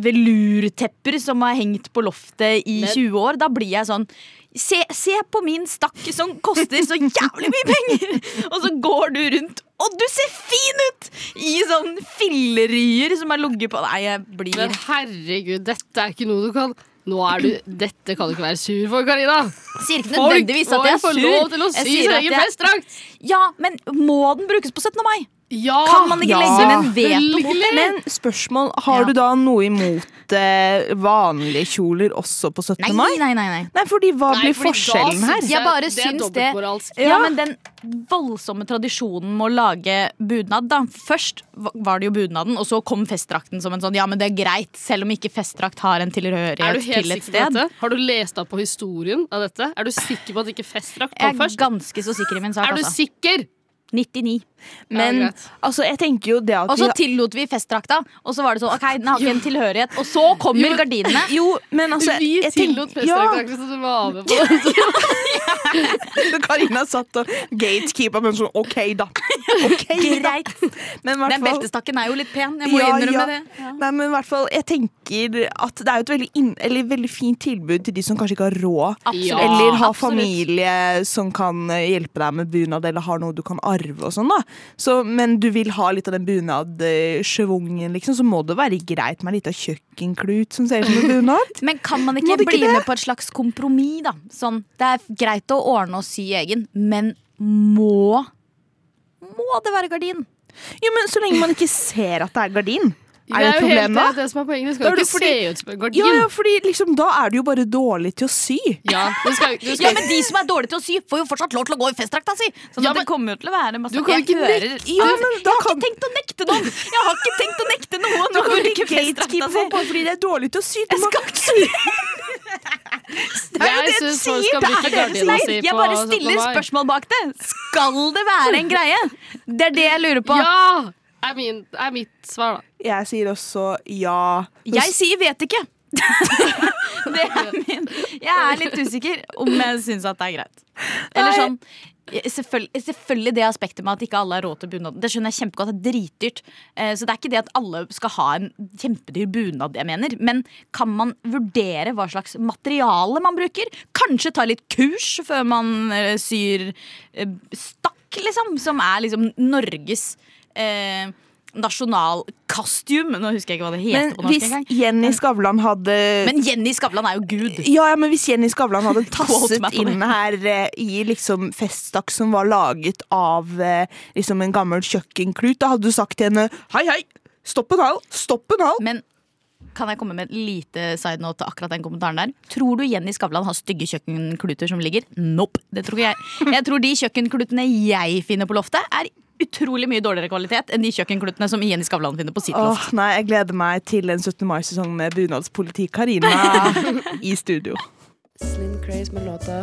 velurtepper 0.06 1.20
som 1.22 1.42
har 1.46 1.58
hengt 1.58 1.90
på 1.94 2.06
loftet 2.06 2.64
i 2.66 2.82
Men- 2.86 2.94
20 2.94 3.20
år. 3.20 3.38
Da 3.42 3.50
blir 3.50 3.74
jeg 3.74 3.90
sånn 3.90 4.08
Se, 4.54 4.78
se 4.94 5.16
på 5.34 5.40
min 5.42 5.64
stakk 5.66 5.98
som 6.14 6.36
koster 6.46 6.84
så 6.86 6.94
jævlig 6.94 7.48
mye 7.50 7.66
penger! 7.72 8.12
Og 8.54 8.60
så 8.62 8.70
går 8.86 9.14
du 9.16 9.22
rundt, 9.34 9.64
og 9.84 9.98
du 10.00 10.06
ser 10.12 10.32
fin 10.50 10.82
ut! 10.88 11.10
I 11.36 11.54
sånn 11.70 11.94
filleryer 12.18 13.16
som 13.20 13.32
er 13.36 13.42
ligget 13.44 13.72
på 13.74 13.82
Nei, 13.84 14.00
jeg 14.06 14.24
blir 14.40 14.58
Men 14.60 14.74
herregud, 14.88 15.64
dette 15.68 16.04
er 16.04 16.14
ikke 16.16 16.28
noe 16.30 16.48
du 16.48 16.52
kan 16.56 16.74
Nå 17.10 17.20
er 17.28 17.44
du 17.44 17.50
Dette 17.84 18.16
kan 18.16 18.30
du 18.30 18.36
ikke 18.36 18.46
være 18.46 18.60
sur 18.62 18.86
for, 18.94 19.04
Karina. 19.04 19.42
Sier 19.84 20.00
ikke 20.06 20.16
nødvendigvis 20.16 20.70
at 20.72 20.80
må 20.80 20.86
jeg 20.88 20.96
er 20.96 21.02
få 21.04 21.10
sur. 21.12 21.26
lov 21.26 21.50
til 21.52 21.66
å 21.66 21.68
Jeg 21.74 21.84
sy 21.90 21.96
sin 22.06 22.14
egen 22.16 22.32
jeg- 22.32 22.46
festdrakt. 22.48 23.00
Ja, 23.34 23.42
men 23.60 23.76
må 23.92 24.20
den 24.40 24.48
brukes 24.48 24.72
på 24.72 24.80
17. 24.86 25.04
mai? 25.04 25.26
Ja, 25.54 25.84
Kan 25.86 26.08
man 26.10 26.22
ikke 26.26 26.34
ja. 26.34 26.40
legge 26.42 26.64
inn 26.64 26.72
en 26.74 26.88
veto 26.96 27.42
mot 27.46 27.60
det? 27.62 27.72
Men 27.78 28.00
spørsmål, 28.10 28.72
har 28.88 29.00
Ja. 29.04 29.06
du 29.06 29.14
da 29.14 29.28
noe 29.38 29.66
imot 29.68 30.34
eh, 30.34 30.94
vanlige 30.98 31.62
kjoler 31.76 32.10
også 32.18 32.50
på 32.56 32.64
17. 32.64 32.82
Nei, 32.88 32.92
mai? 32.98 33.12
nei, 33.22 33.34
nei. 33.38 33.48
nei. 33.52 33.64
Nei, 33.76 33.84
fordi 33.86 34.10
hva 34.18 34.32
Nei, 34.34 34.48
blir 34.48 34.56
fordi 34.58 34.72
da 34.72 34.74
forskjellen 34.74 35.24
her? 35.30 35.42
Jeg 35.52 35.64
bare 35.68 35.82
det 35.86 35.92
syns 35.94 36.32
det 36.34 36.48
ja. 36.98 37.10
Ja. 37.12 37.20
men 37.22 37.36
den 37.38 37.54
voldsomme 38.10 38.66
tradisjonen 38.66 39.36
med 39.38 39.46
å 39.46 39.54
lage 39.54 39.98
bunad, 40.18 40.68
da. 40.72 40.82
Først 40.90 41.44
var 41.56 42.00
det 42.02 42.10
jo 42.10 42.16
bunaden, 42.16 42.58
og 42.58 42.66
så 42.66 42.82
kom 42.84 43.06
festdrakten 43.06 43.62
som 43.62 43.74
en 43.76 43.84
sånn 43.84 43.94
ja, 43.98 44.08
men 44.10 44.18
det 44.18 44.32
er 44.32 44.38
greit, 44.44 44.74
selv 44.80 45.04
om 45.06 45.14
ikke 45.14 45.30
festdrakt 45.34 45.84
har 45.86 46.02
en 46.02 46.12
tilhørighet 46.14 46.80
du 46.80 46.88
helt 46.90 47.06
til 47.06 47.12
et 47.18 47.24
sted. 47.30 47.60
Har 47.82 47.90
du 47.94 47.98
lest 48.00 48.40
opp 48.42 48.50
på 48.50 48.58
historien 48.64 49.28
av 49.32 49.46
dette? 49.46 49.70
Er 49.78 49.84
du 49.84 49.92
sikker 49.92 50.34
på 50.34 50.40
at 50.40 50.48
ikke 50.56 50.66
festdrakt 50.66 51.14
Jeg 51.20 51.34
er 51.36 51.38
først? 51.38 51.60
ganske 51.60 52.04
så 52.04 52.16
sikker 52.16 52.38
i 52.38 52.40
min 52.48 52.54
sak, 52.56 52.70
Er 52.72 52.76
du 52.80 52.82
altså. 52.84 53.06
sikker? 53.06 53.46
99. 53.94 54.42
Men 54.94 55.22
ja, 55.26 55.30
altså, 55.66 55.86
jeg 55.88 55.98
tenker 56.02 56.36
jo 56.36 56.40
det 56.44 56.56
at 56.60 56.72
Og 56.72 56.80
så 56.80 56.90
tillot 56.98 57.36
vi 57.38 57.46
festdrakta, 57.50 58.02
og 58.24 58.36
så 58.36 58.46
var 58.46 58.56
det 58.56 58.64
sånn 58.64 58.74
OK, 58.76 58.86
den 59.00 59.10
har 59.10 59.22
ikke 59.22 59.34
en 59.36 59.44
tilhørighet. 59.48 59.98
Og 60.02 60.08
så 60.08 60.26
kommer 60.42 60.78
gardinene. 60.80 61.26
Jo, 61.34 61.56
men 61.74 61.96
altså 61.96 62.18
Vi 62.22 62.36
jeg 62.44 62.54
tillot 62.54 62.94
festdrakt 62.94 63.54
så 63.54 63.68
du 63.70 63.78
var 63.82 64.14
med 64.14 64.28
på 64.28 64.34
det. 64.38 65.44
Karina 66.48 66.84
satt 66.90 67.18
og 67.22 67.30
gatekeepa, 67.50 68.22
men 68.24 68.36
sånn 68.38 68.52
OK, 68.60 68.76
da. 69.00 69.08
Ok, 69.66 69.86
da. 70.24 70.36
Den 71.06 71.44
beltestakken 71.44 72.00
er 72.02 72.12
jo 72.12 72.18
litt 72.20 72.32
pen. 72.34 72.58
Jeg 72.62 72.72
må 72.74 72.82
Ja, 72.82 72.92
innrømme 72.94 73.24
ja. 73.24 73.26
det. 73.30 73.40
Ja. 73.60 73.72
Nei, 73.80 73.90
men 73.90 74.08
i 74.08 74.12
hvert 74.14 74.30
fall, 74.30 74.48
jeg 74.54 74.68
tenker 74.70 75.40
at 75.52 75.82
det 75.84 75.90
er 75.90 76.02
jo 76.02 76.06
et 76.06 76.14
veldig, 76.14 76.30
inn, 76.40 76.52
eller 76.68 76.90
veldig 76.94 77.12
fint 77.12 77.40
tilbud 77.44 77.86
til 77.88 77.98
de 77.98 78.04
som 78.06 78.20
kanskje 78.20 78.38
ikke 78.38 78.50
har 78.50 78.60
råd. 78.64 79.02
Absolutt. 79.04 79.44
Eller 79.48 79.80
har 79.80 79.90
absolutt. 79.90 80.02
familie 80.04 80.76
som 81.10 81.32
kan 81.36 81.66
eh, 81.74 81.90
hjelpe 81.94 82.24
deg 82.24 82.38
med 82.40 82.54
bunad, 82.54 82.86
eller 82.90 83.08
har 83.08 83.22
noe 83.24 83.36
du 83.36 83.44
kan 83.46 83.62
arve 83.66 84.10
og 84.10 84.14
sånn. 84.16 84.32
da 84.32 84.42
så, 84.78 85.00
Men 85.04 85.38
du 85.40 85.50
vil 85.54 85.72
ha 85.76 85.92
litt 85.92 86.08
av 86.10 86.16
den 86.18 86.26
bunadsjevungen, 86.28 87.94
liksom, 87.96 88.18
så 88.18 88.26
må 88.28 88.42
det 88.48 88.58
være 88.60 88.80
greit 88.88 89.24
med 89.24 89.34
en 89.34 89.38
liten 89.40 89.58
kjøkkenklut 89.58 90.56
som 90.58 90.68
ser 90.70 90.84
ut 90.84 90.90
som 90.90 91.04
en 91.04 91.12
bunad. 91.22 91.54
Men 91.68 91.82
kan 91.84 92.04
man 92.06 92.18
ikke 92.20 92.38
ikke 92.38 92.50
bli 92.52 92.64
det? 92.66 92.72
med 92.74 92.86
på 92.88 92.96
et 92.96 93.04
slags 93.06 93.30
kompromiss, 93.34 94.04
da? 94.06 94.16
Sånn, 94.34 94.62
det 94.80 94.90
er 94.96 95.06
greit 95.24 95.54
å 95.54 95.60
ordne 95.76 96.00
og 96.02 96.08
sy 96.08 96.30
egen, 96.38 96.68
men 96.74 97.14
må 97.38 98.24
Må 99.24 99.60
det 99.66 99.72
være 99.74 99.90
gardin? 99.92 100.26
Jo, 100.84 100.92
men 100.94 101.10
Så 101.10 101.22
lenge 101.24 101.40
man 101.42 101.54
ikke 101.56 101.68
ser 101.72 102.24
at 102.26 102.34
det 102.36 102.44
er 102.44 102.54
gardin, 102.58 102.94
er 103.24 103.40
det 103.40 103.44
Det 103.44 103.48
et 103.48 103.56
jo 103.56 103.60
problem 103.64 103.96
helt 103.96 103.96
det, 103.96 104.16
det 104.20 104.26
som 104.32 104.40
er 104.42 104.46
poenget. 104.50 104.68
Det 104.68 104.76
skal 104.76 104.86
er 104.86 104.90
jo 104.90 104.96
det 105.00 105.04
ikke 105.08 105.14
fordi- 105.14 105.32
se 105.34 105.50
ut 105.50 105.58
som 105.64 105.70
en 105.74 105.80
gardin. 105.80 106.00
ja, 106.04 106.28
fordi 106.28 106.54
liksom, 106.68 106.96
Da 107.00 107.08
er 107.24 107.30
du 107.30 107.36
jo 107.38 107.44
bare 107.44 107.64
dårlig 107.66 108.12
til 108.20 108.28
å 108.28 108.32
sy. 108.34 108.58
Ja, 108.92 109.04
du 109.24 109.32
skal, 109.34 109.58
du 109.58 109.72
Ja, 109.84 109.92
men 109.96 110.08
de 110.12 110.18
som 110.28 110.36
er 110.42 110.44
dårlige 110.50 110.70
til 110.74 110.80
å 110.80 110.84
sy, 110.84 111.00
får 111.08 111.18
jo 111.24 111.26
fortsatt 111.32 111.54
lov 111.56 111.64
til 111.66 111.76
å 111.76 111.80
gå 111.80 111.88
i 111.90 111.96
festdrakta 111.96 112.36
si! 112.36 112.48
Sånn 112.76 112.84
Ja, 112.84 112.90
at 112.92 112.96
men- 112.96 113.06
det 113.06 113.08
kommer 113.08 113.28
jo 113.32 113.38
til 113.40 113.50
å 113.50 113.54
være 113.56 113.80
masse 113.80 113.94
Du 113.96 114.04
kan 114.04 114.16
Jeg 114.20 114.28
ikke 114.28 114.38
hører- 114.44 114.76
nekte- 114.76 114.98
Ja, 114.98 115.06
men 115.08 115.32
da 115.40 115.52
Jeg 115.52 115.56
har 115.56 115.64
kan- 115.64 115.72
ikke 115.72 115.84
tenkt 115.88 116.04
å 116.04 116.12
nekte 116.20 116.44
noen! 116.52 116.64
Jeg 116.68 117.02
har 117.08 117.16
ikke 117.16 117.34
tenkt 117.40 117.60
å 117.64 117.68
nekte 117.72 117.96
noen 118.04 118.28
Du 118.34 118.42
kan 118.44 118.58
ikke 118.74 118.86
gatekeepe 118.92 119.48
si! 119.48 119.56
folk 119.56 119.70
bare 119.72 119.86
fordi 119.88 120.04
de 120.04 120.12
er 120.12 120.20
dårlige 120.20 120.52
til 120.52 120.62
å 120.62 120.66
sy. 120.68 120.82
Du 120.90 120.98
må- 120.98 121.12
Det 123.54 123.62
er 123.62 123.74
jo 123.74 123.82
Jeg 123.84 123.94
syns 124.00 124.24
folk 124.26 124.44
skal 124.46 124.62
det 124.62 124.70
bruke 124.70 124.86
er 124.86 124.90
det 124.90 124.92
du 124.92 124.98
gardina 124.98 125.38
si 125.46 125.56
Jeg 125.64 125.74
bare 125.74 125.96
stiller 126.08 126.38
spørsmål 126.44 126.86
bak 126.88 127.08
det. 127.10 127.22
Skal 127.46 128.12
det 128.14 128.24
være 128.28 128.56
en 128.60 128.70
greie? 128.70 129.00
Det 129.48 129.66
er 129.68 129.74
det 129.78 129.86
jeg 129.90 130.02
lurer 130.02 130.22
på. 130.26 130.36
Ja! 130.40 130.92
Er, 131.24 131.38
min, 131.38 131.64
er 131.72 131.94
mitt 131.96 132.28
svar, 132.28 132.60
da. 132.60 132.68
Jeg 132.84 133.08
sier 133.14 133.32
også 133.32 133.70
ja. 133.88 134.18
Jeg 134.68 134.92
sier 134.96 135.22
vet 135.22 135.48
ikke. 135.48 135.64
det 137.16 137.24
er 137.30 137.50
min. 137.64 137.88
Jeg 138.20 138.36
er 138.36 138.60
litt 138.60 138.76
usikker 138.82 139.24
om 139.40 139.52
jeg 139.54 139.82
syns 139.86 140.06
at 140.10 140.20
det 140.20 140.30
er 140.32 140.38
greit. 140.42 140.64
Eller 141.16 141.36
sånn 141.40 141.60
Selvfølgelig, 142.04 142.82
selvfølgelig 142.84 143.32
det 143.38 143.44
aspektet 143.48 143.86
med 143.88 143.94
at 143.96 144.02
ikke 144.04 144.20
alle 144.20 144.36
har 144.36 144.44
råd 144.44 144.60
til 144.60 144.70
bunad. 144.74 144.98
Det 145.02 145.08
skjønner 145.10 145.32
jeg 145.32 145.38
kjempegodt. 145.40 145.70
Det 145.72 145.88
er 145.88 145.96
dritdyrt. 145.96 146.42
Eh, 146.76 146.92
Så 147.00 147.08
det 147.08 147.14
er 147.14 147.20
ikke 147.22 147.32
det 147.32 147.40
at 147.40 147.52
alle 147.56 147.86
skal 147.96 148.12
ha 148.18 148.26
en 148.36 148.50
kjempedyr 148.82 149.30
bunad, 149.32 149.80
jeg 149.80 149.88
mener. 149.88 150.16
Men 150.20 150.42
kan 150.76 150.92
man 150.92 151.14
vurdere 151.24 151.94
hva 151.96 152.10
slags 152.12 152.36
materiale 152.36 153.24
man 153.24 153.40
bruker? 153.40 153.72
Kanskje 153.96 154.34
ta 154.36 154.44
litt 154.46 154.66
kurs 154.76 155.08
før 155.24 155.48
man 155.48 155.72
eh, 155.96 156.18
syr 156.22 156.68
eh, 157.16 157.34
stakk, 157.56 158.20
liksom. 158.20 158.52
Som 158.62 158.84
er 158.84 159.06
liksom 159.08 159.30
Norges 159.40 160.18
eh, 160.56 161.12
nasjonalkostyme. 161.54 163.20
Nå 163.22 163.32
husker 163.36 163.54
jeg 163.54 163.60
ikke 163.60 163.68
hva 163.68 163.76
det 163.76 163.84
heter 163.84 164.16
Men 164.18 164.32
hvis 164.32 164.48
gang. 164.50 164.66
Jenny 164.74 165.12
Skavlan 165.16 165.62
hadde 165.64 165.98
Men 166.30 166.42
Jenny 166.46 166.74
Skavlan 166.76 167.08
er 167.10 167.20
jo 167.20 167.26
gud. 167.30 167.62
ja, 167.68 167.88
ja, 167.92 168.00
men 168.00 168.14
hvis 168.14 168.26
Jenny 168.32 168.50
Skavlan 168.52 168.86
hadde 168.90 169.06
tasset 169.14 169.70
inn 169.78 170.02
her 170.02 170.38
eh, 170.42 170.68
i 170.82 171.04
liksom 171.08 171.52
feststakk 171.56 172.14
som 172.14 172.34
var 172.36 172.50
laget 172.50 173.06
av 173.14 173.50
eh, 173.62 173.86
liksom 174.18 174.42
en 174.42 174.56
gammel 174.56 174.84
kjøkkenklut, 174.86 175.60
da 175.62 175.74
hadde 175.76 175.90
du 175.90 175.96
sagt 175.96 176.18
til 176.18 176.32
henne 176.32 176.50
hei, 176.74 176.86
hei, 176.90 177.02
stopp 177.46 177.74
en 177.78 177.86
hal, 177.86 178.06
stopp 178.14 178.58
en 178.58 178.66
hal. 178.72 178.86
Men 178.86 179.04
kan 179.78 179.90
jeg 179.90 179.98
komme 179.98 180.14
med 180.14 180.30
et 180.30 180.36
lite 180.36 180.92
side 181.02 181.22
note 181.24 181.40
til 181.42 181.50
akkurat 181.50 181.72
den 181.74 181.86
kommentaren 181.86 182.20
der? 182.20 182.34
Tror 182.52 182.78
du 182.78 182.84
Jenny 182.86 183.14
Skavlan 183.16 183.46
har 183.48 183.56
stygge 183.58 183.88
kjøkkenkluter 183.90 184.70
som 184.70 184.82
ligger? 184.84 185.06
Nope. 185.18 185.62
Det 185.74 185.86
tror 185.88 186.02
ikke 186.02 186.12
jeg. 186.12 186.54
Jeg 186.58 186.66
tror 186.68 186.84
de 186.84 186.92
kjøkkenklutene 187.02 187.66
jeg 187.72 188.22
finner 188.28 188.50
på 188.50 188.58
loftet, 188.58 188.86
er 188.94 189.10
utrolig 189.46 189.88
mye 189.92 190.04
dårligere 190.04 190.30
kvalitet 190.32 190.72
enn 190.74 190.84
de 190.86 190.92
kjøkkenklutene 190.96 191.48
som 191.52 191.62
Jenny 191.64 191.86
Skavlan 191.88 192.18
finner 192.20 192.36
på 192.36 192.44
sitt 192.46 192.58
Åh, 192.60 192.88
nei, 192.98 193.10
jeg 193.20 193.28
gleder 193.32 193.58
meg 193.58 193.84
til 193.90 194.10
en 194.14 194.22
17. 194.24 194.46
mai-sesong 194.50 194.92
med 194.98 195.16
bunadspoliti 195.18 195.88
Karina 195.94 196.32
i 197.22 197.36
studio. 197.40 197.78
Slim 198.44 198.74
Craze 198.84 199.14
med 199.16 199.28
låta 199.30 199.62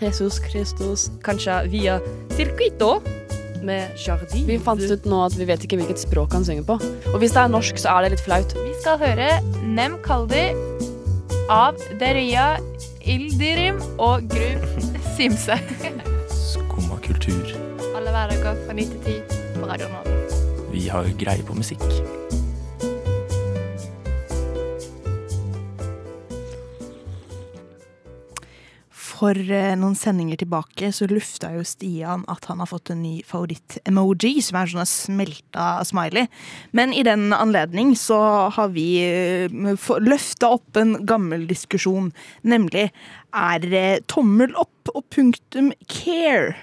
Jesus 0.00 0.38
Christus, 0.46 1.08
kanskje 1.26 1.58
via 1.72 1.98
Circuito. 2.36 3.00
med 3.62 3.92
Jardi. 3.98 4.40
Vi 4.48 4.56
fant 4.58 4.80
ut 4.82 5.04
nå 5.06 5.18
at 5.26 5.36
vi 5.38 5.44
vet 5.46 5.62
ikke 5.62 5.76
hvilket 5.78 6.00
språk 6.02 6.32
han 6.34 6.42
synger 6.46 6.64
på. 6.66 6.78
Og 7.12 7.18
hvis 7.22 7.30
det 7.36 7.44
er 7.44 7.52
norsk, 7.52 7.78
så 7.78 7.92
er 7.94 8.02
det 8.08 8.16
litt 8.16 8.24
flaut. 8.24 8.54
Vi 8.58 8.72
skal 8.80 8.98
høre 8.98 9.28
Nem 9.62 9.98
Kaldi 10.02 10.48
av 11.52 11.78
Deria 12.00 12.56
Ildirim 13.06 13.78
og 14.02 14.26
Grum 14.32 14.66
Simse. 15.14 15.60
Skumma 16.32 16.98
kultur. 17.06 17.71
Alle 17.92 18.08
hverdager 18.08 18.56
fra 18.64 18.72
9 18.72 18.84
til 18.88 19.00
10 19.04 19.60
på 19.60 19.66
Radio 19.68 19.88
Nova. 19.92 20.12
Vi 20.72 20.86
har 20.88 21.08
greie 21.20 21.44
på 21.44 21.52
musikk. 21.52 21.82
For 28.96 29.36
eh, 29.36 29.74
noen 29.78 29.94
sendinger 29.94 30.40
tilbake 30.40 30.88
så 30.96 31.06
lufta 31.10 31.52
jo 31.52 31.66
Stian 31.68 32.24
at 32.32 32.48
han 32.48 32.64
har 32.64 32.70
fått 32.72 32.94
en 32.94 33.04
ny 33.04 33.20
favoritt-emoji, 33.28 34.32
som 34.42 34.58
er 34.58 34.72
sånn 34.72 34.88
smelta 34.88 35.68
smiley. 35.86 36.32
Men 36.72 36.96
i 36.96 37.04
den 37.06 37.28
anledning 37.36 37.92
så 38.00 38.18
har 38.56 38.72
vi 38.74 38.88
uh, 39.04 39.94
løfta 40.00 40.54
opp 40.56 40.80
en 40.80 40.96
gammel 41.06 41.44
diskusjon, 41.46 42.10
nemlig 42.40 42.88
er 43.36 43.62
det 43.62 43.88
tommel 44.10 44.56
opp 44.56 44.96
og 44.96 45.04
punktum 45.12 45.74
care? 45.86 46.56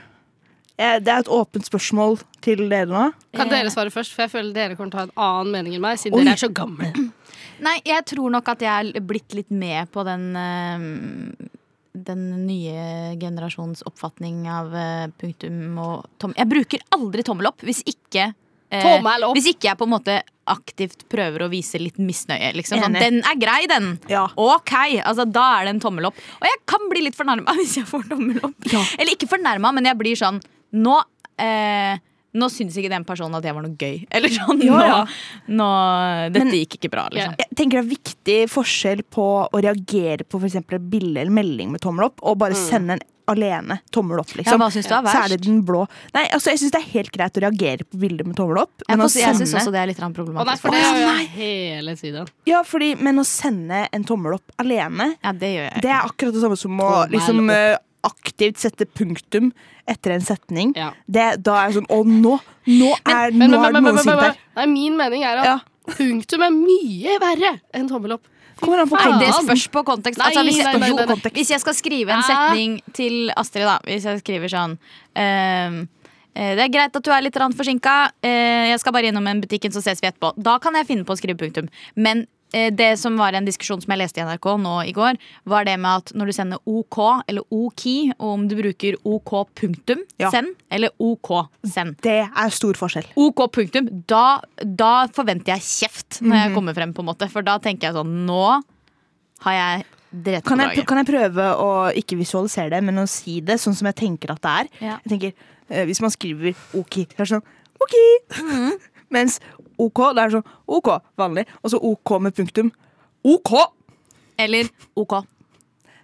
Eh, 0.79 0.97
Det 1.03 1.11
er 1.11 1.19
et 1.25 1.31
åpent 1.35 1.67
spørsmål 1.67 2.19
til 2.45 2.65
dere 2.71 2.87
nå. 2.87 3.05
Kan 3.35 3.51
dere 3.51 3.71
svare 3.73 3.91
først, 3.91 4.13
for 4.15 4.23
jeg 4.25 4.31
føler 4.31 4.53
dere 4.55 4.77
kommer 4.79 4.93
til 4.93 4.99
å 4.99 5.03
ha 5.03 5.07
en 5.09 5.15
annen 5.27 5.51
mening 5.57 5.75
enn 5.75 5.83
meg, 5.83 5.99
siden 5.99 6.15
Oi. 6.15 6.23
dere 6.23 6.37
er 6.37 6.43
så 6.47 6.51
gamle. 6.55 6.91
Nei, 7.67 7.75
jeg 7.83 8.05
tror 8.07 8.31
nok 8.31 8.47
at 8.53 8.61
jeg 8.63 8.93
er 8.95 9.03
blitt 9.03 9.35
litt 9.35 9.49
med 9.51 9.91
på 9.91 10.05
den 10.07 10.29
eh, 10.39 11.47
Den 11.99 12.21
nye 12.47 13.15
generasjons 13.19 13.81
oppfatning 13.89 14.45
av 14.47 14.69
eh, 14.77 15.07
punktum 15.19 15.75
og 15.83 16.05
tommel 16.21 16.37
Jeg 16.39 16.47
bruker 16.53 16.85
aldri 16.95 17.25
tommel 17.27 17.49
opp 17.49 17.65
hvis 17.67 17.81
ikke 17.83 18.29
eh, 18.29 18.85
Tommel 18.85 19.25
opp. 19.27 19.35
Hvis 19.35 19.49
ikke 19.51 19.67
jeg 19.73 19.79
på 19.81 19.87
en 19.89 19.91
måte 19.97 20.15
aktivt 20.49 21.03
prøver 21.11 21.43
å 21.43 21.49
vise 21.51 21.77
litt 21.81 21.99
misnøye. 22.01 22.53
Liksom. 22.55 22.79
Sånn, 22.81 22.95
den 22.97 23.19
er 23.27 23.35
grei, 23.37 23.65
den! 23.69 23.91
Ok, 24.39 24.71
altså 25.03 25.27
Da 25.29 25.43
er 25.59 25.67
det 25.67 25.75
en 25.75 25.83
tommel 25.83 26.07
opp. 26.09 26.15
Og 26.39 26.47
jeg 26.47 26.61
kan 26.71 26.87
bli 26.89 27.03
litt 27.05 27.19
fornærma 27.19 27.53
hvis 27.59 27.75
jeg 27.81 27.89
får 27.91 28.07
tommel 28.13 28.39
opp. 28.47 28.55
Eller 28.95 29.11
ikke 29.17 29.27
fornærma, 29.29 29.73
men 29.75 29.91
jeg 29.91 29.99
blir 29.99 30.17
sånn 30.17 30.39
Nå 30.77 30.99
eh, 31.39 31.97
nå 32.37 32.45
syns 32.53 32.75
ikke 32.77 32.91
den 32.93 33.05
personen 33.07 33.39
at 33.39 33.45
jeg 33.47 33.55
var 33.57 33.63
noe 33.65 33.73
gøy. 33.79 34.03
Eller 34.13 34.29
sånn, 34.33 34.59
Ja, 34.61 34.81
ja. 34.85 34.97
Nå, 35.49 35.65
nå, 35.65 36.33
Dette 36.35 36.59
gikk 36.61 36.77
ikke 36.77 36.91
bra, 36.93 37.07
liksom. 37.13 37.37
Jeg 37.41 37.57
tenker 37.57 37.79
det 37.79 37.85
er 37.87 37.93
viktig 37.95 38.39
forskjell 38.53 39.01
på 39.09 39.29
å 39.49 39.61
reagere 39.65 40.27
på 40.29 40.41
for 40.41 40.59
et 40.61 40.89
bilde 40.91 41.23
eller 41.23 41.33
melding 41.33 41.71
med 41.73 41.81
tommel 41.81 42.05
opp, 42.11 42.21
og 42.21 42.37
bare 42.37 42.53
Mm. 42.53 42.61
sende 42.69 42.93
en 42.99 43.07
alene 43.29 43.79
tommel 43.93 44.19
opp. 44.21 44.31
Liksom. 44.35 44.53
Ja, 44.55 44.57
hva 44.57 44.69
synes 44.73 44.87
du 44.89 44.93
er 44.95 45.03
Så 45.05 45.23
er 45.23 45.27
det 45.29 45.41
den 45.45 45.59
blå. 45.65 45.83
Nei, 46.15 46.23
altså 46.33 46.49
Jeg 46.49 46.59
syns 46.59 46.71
det 46.73 46.79
er 46.81 46.87
helt 46.93 47.11
greit 47.11 47.37
å 47.37 47.41
reagere 47.45 47.85
på 47.85 47.99
bilder 48.01 48.25
med 48.25 48.35
tommel 48.37 48.57
opp. 48.63 48.71
Men 48.87 48.99
jeg, 49.05 49.09
sende... 49.09 49.25
jeg 49.25 49.35
syns 49.41 49.53
også 49.59 49.73
det 49.73 49.81
er 49.81 49.91
litt 49.91 49.99
problematisk. 49.99 50.41
Å 50.41 50.45
nei, 50.45 50.55
problematisk. 50.57 50.61
for 50.61 50.71
det 50.71 50.81
gjør 50.85 51.19
jeg 51.19 51.27
hele 51.35 51.95
tiden. 51.95 52.31
Ja, 52.49 52.63
fordi, 52.63 52.95
men 53.01 53.21
å 53.21 53.25
sende 53.25 53.87
en 53.93 54.03
tommel 54.03 54.37
opp 54.39 54.55
alene, 54.61 55.15
Ja, 55.23 55.31
det 55.33 55.53
gjør 55.55 55.69
jeg. 55.69 55.81
det 55.85 55.91
er 55.93 56.01
akkurat 56.09 56.33
det 56.33 56.41
samme 56.41 56.57
som 56.57 56.81
å 56.81 56.91
liksom, 57.09 57.45
aktivt 58.07 58.61
sette 58.61 58.85
punktum 58.85 59.51
etter 59.89 60.15
en 60.15 60.23
setning. 60.23 60.73
Ja. 60.77 60.91
Det, 61.07 61.27
da 61.45 61.57
er 61.59 61.69
jeg 61.69 61.79
sånn 61.79 61.89
Å, 61.91 61.99
nå, 62.05 62.35
nå 62.69 62.89
er, 63.03 63.35
Men, 63.35 63.51
nå 63.51 63.59
men, 63.59 63.67
er 63.67 63.75
det 63.75 63.83
noe 63.85 64.03
sint 64.03 64.15
men, 64.15 64.41
nei, 64.59 64.67
min 64.71 64.97
mening 64.99 65.25
er 65.27 65.41
at 65.41 65.49
Ja. 65.49 65.57
punktum 65.89 66.43
er 66.45 66.53
mye 66.53 67.17
verre 67.21 67.55
enn 67.75 67.89
tommel 67.89 68.17
opp. 68.19 68.27
Kommer 68.59 68.81
an 68.83 68.89
på. 68.91 68.99
Det 69.19 69.29
spørs 69.37 69.67
på 69.71 69.83
kontekst. 69.87 70.19
Altså, 70.21 70.43
hvis, 70.43 70.57
jeg, 70.59 70.79
nei, 70.79 70.89
nei, 70.91 71.05
nei. 71.07 71.31
hvis 71.37 71.53
jeg 71.53 71.61
skal 71.63 71.75
skrive 71.77 72.15
en 72.15 72.25
setning 72.27 72.79
til 72.95 73.31
Astrid, 73.39 73.63
da 73.67 73.77
Hvis 73.87 74.07
jeg 74.07 74.19
skriver 74.19 74.51
sånn 74.51 74.75
ehm, 75.15 75.77
eh, 76.35 76.55
Det 76.59 76.65
er 76.65 76.73
greit 76.73 76.99
at 76.99 77.05
du 77.05 77.11
er 77.15 77.23
litt 77.23 77.39
forsinka. 77.39 78.11
jeg 78.21 78.79
skal 78.79 78.93
bare 78.93 79.07
innom 79.07 79.27
en 79.27 79.41
butikken, 79.41 79.71
så 79.71 79.81
ses 79.81 80.01
vi 80.01 80.07
etterpå. 80.11 80.33
Da 80.37 80.57
kan 80.59 80.75
jeg 80.75 80.87
finne 80.87 81.05
på 81.07 81.15
å 81.15 81.19
skrive 81.19 81.39
punktum. 81.39 81.69
Men 81.95 82.25
eh, 82.25 82.27
det 82.51 82.97
som 82.97 83.17
var 83.17 83.33
en 83.37 83.45
diskusjon 83.45 83.81
som 83.81 83.91
jeg 83.93 83.99
leste 84.01 84.17
i 84.17 84.23
NRK 84.25 84.47
nå 84.57 84.75
i 84.89 84.93
går, 84.95 85.17
var 85.45 85.65
det 85.65 85.75
med 85.79 85.91
at 86.01 86.13
når 86.17 86.25
du 86.25 86.33
sender 86.33 86.59
OK 86.65 86.97
eller 87.29 87.43
OK, 87.53 87.85
og 88.17 88.27
om 88.33 88.47
du 88.49 88.55
bruker 88.57 88.95
OK 89.05 89.33
punktum 89.55 90.01
Ja. 90.17 90.31
send 90.33 90.55
eller 90.71 90.89
OK 90.99 91.29
send. 91.63 91.97
Det 92.01 92.17
er 92.25 92.49
stor 92.49 92.73
forskjell. 92.73 93.05
OK 93.15 93.45
punktum. 93.53 93.87
Da, 94.07 94.39
da 94.63 95.07
forventer 95.13 95.53
jeg 95.57 95.61
kjeft 95.61 96.21
når 96.21 96.29
Mhm. 96.35 96.41
jeg 96.47 96.55
kommer 96.55 96.73
frem, 96.73 96.93
på 96.93 96.99
en 97.05 97.05
måte. 97.13 97.29
For 97.29 97.41
da 97.45 97.59
tenker 97.59 97.89
jeg 97.91 97.93
sånn 97.95 98.25
Nå 98.25 98.63
har 99.45 99.53
jeg 99.53 99.85
drept 100.11 100.43
på 100.43 100.49
Kan 100.49 100.59
jeg, 100.59 100.85
kan 100.87 100.97
jeg 100.97 101.05
prøve 101.07 101.45
å 101.61 101.69
ikke 101.95 102.17
visualisere 102.17 102.71
det, 102.71 102.83
men 102.83 102.95
å 102.95 103.07
si 103.07 103.39
det 103.41 103.59
sånn 103.61 103.75
som 103.77 103.85
jeg 103.85 103.95
tenker 103.95 104.31
at 104.33 104.41
det 104.41 104.49
er? 104.49 104.67
Ja. 104.81 104.97
Jeg 105.05 105.13
tenker, 105.13 105.33
eh, 105.69 105.85
Hvis 105.85 106.01
man 106.01 106.09
skriver 106.09 106.55
OK, 106.73 107.05
så 107.13 107.21
er 107.21 107.25
det 107.25 107.33
sånn 107.35 107.43
OK. 107.79 107.93
Mm. 108.41 108.71
Mens 109.13 109.39
OK, 109.79 110.03
det 110.15 110.25
er 110.25 110.35
sånn 110.37 110.47
OK, 110.67 110.93
vanlig. 111.19 111.45
Og 111.63 111.73
så 111.73 111.81
OK 111.91 112.15
med 112.23 112.35
punktum. 112.37 112.71
OK! 113.25 113.53
Eller 114.39 114.71
OK. 114.95 115.19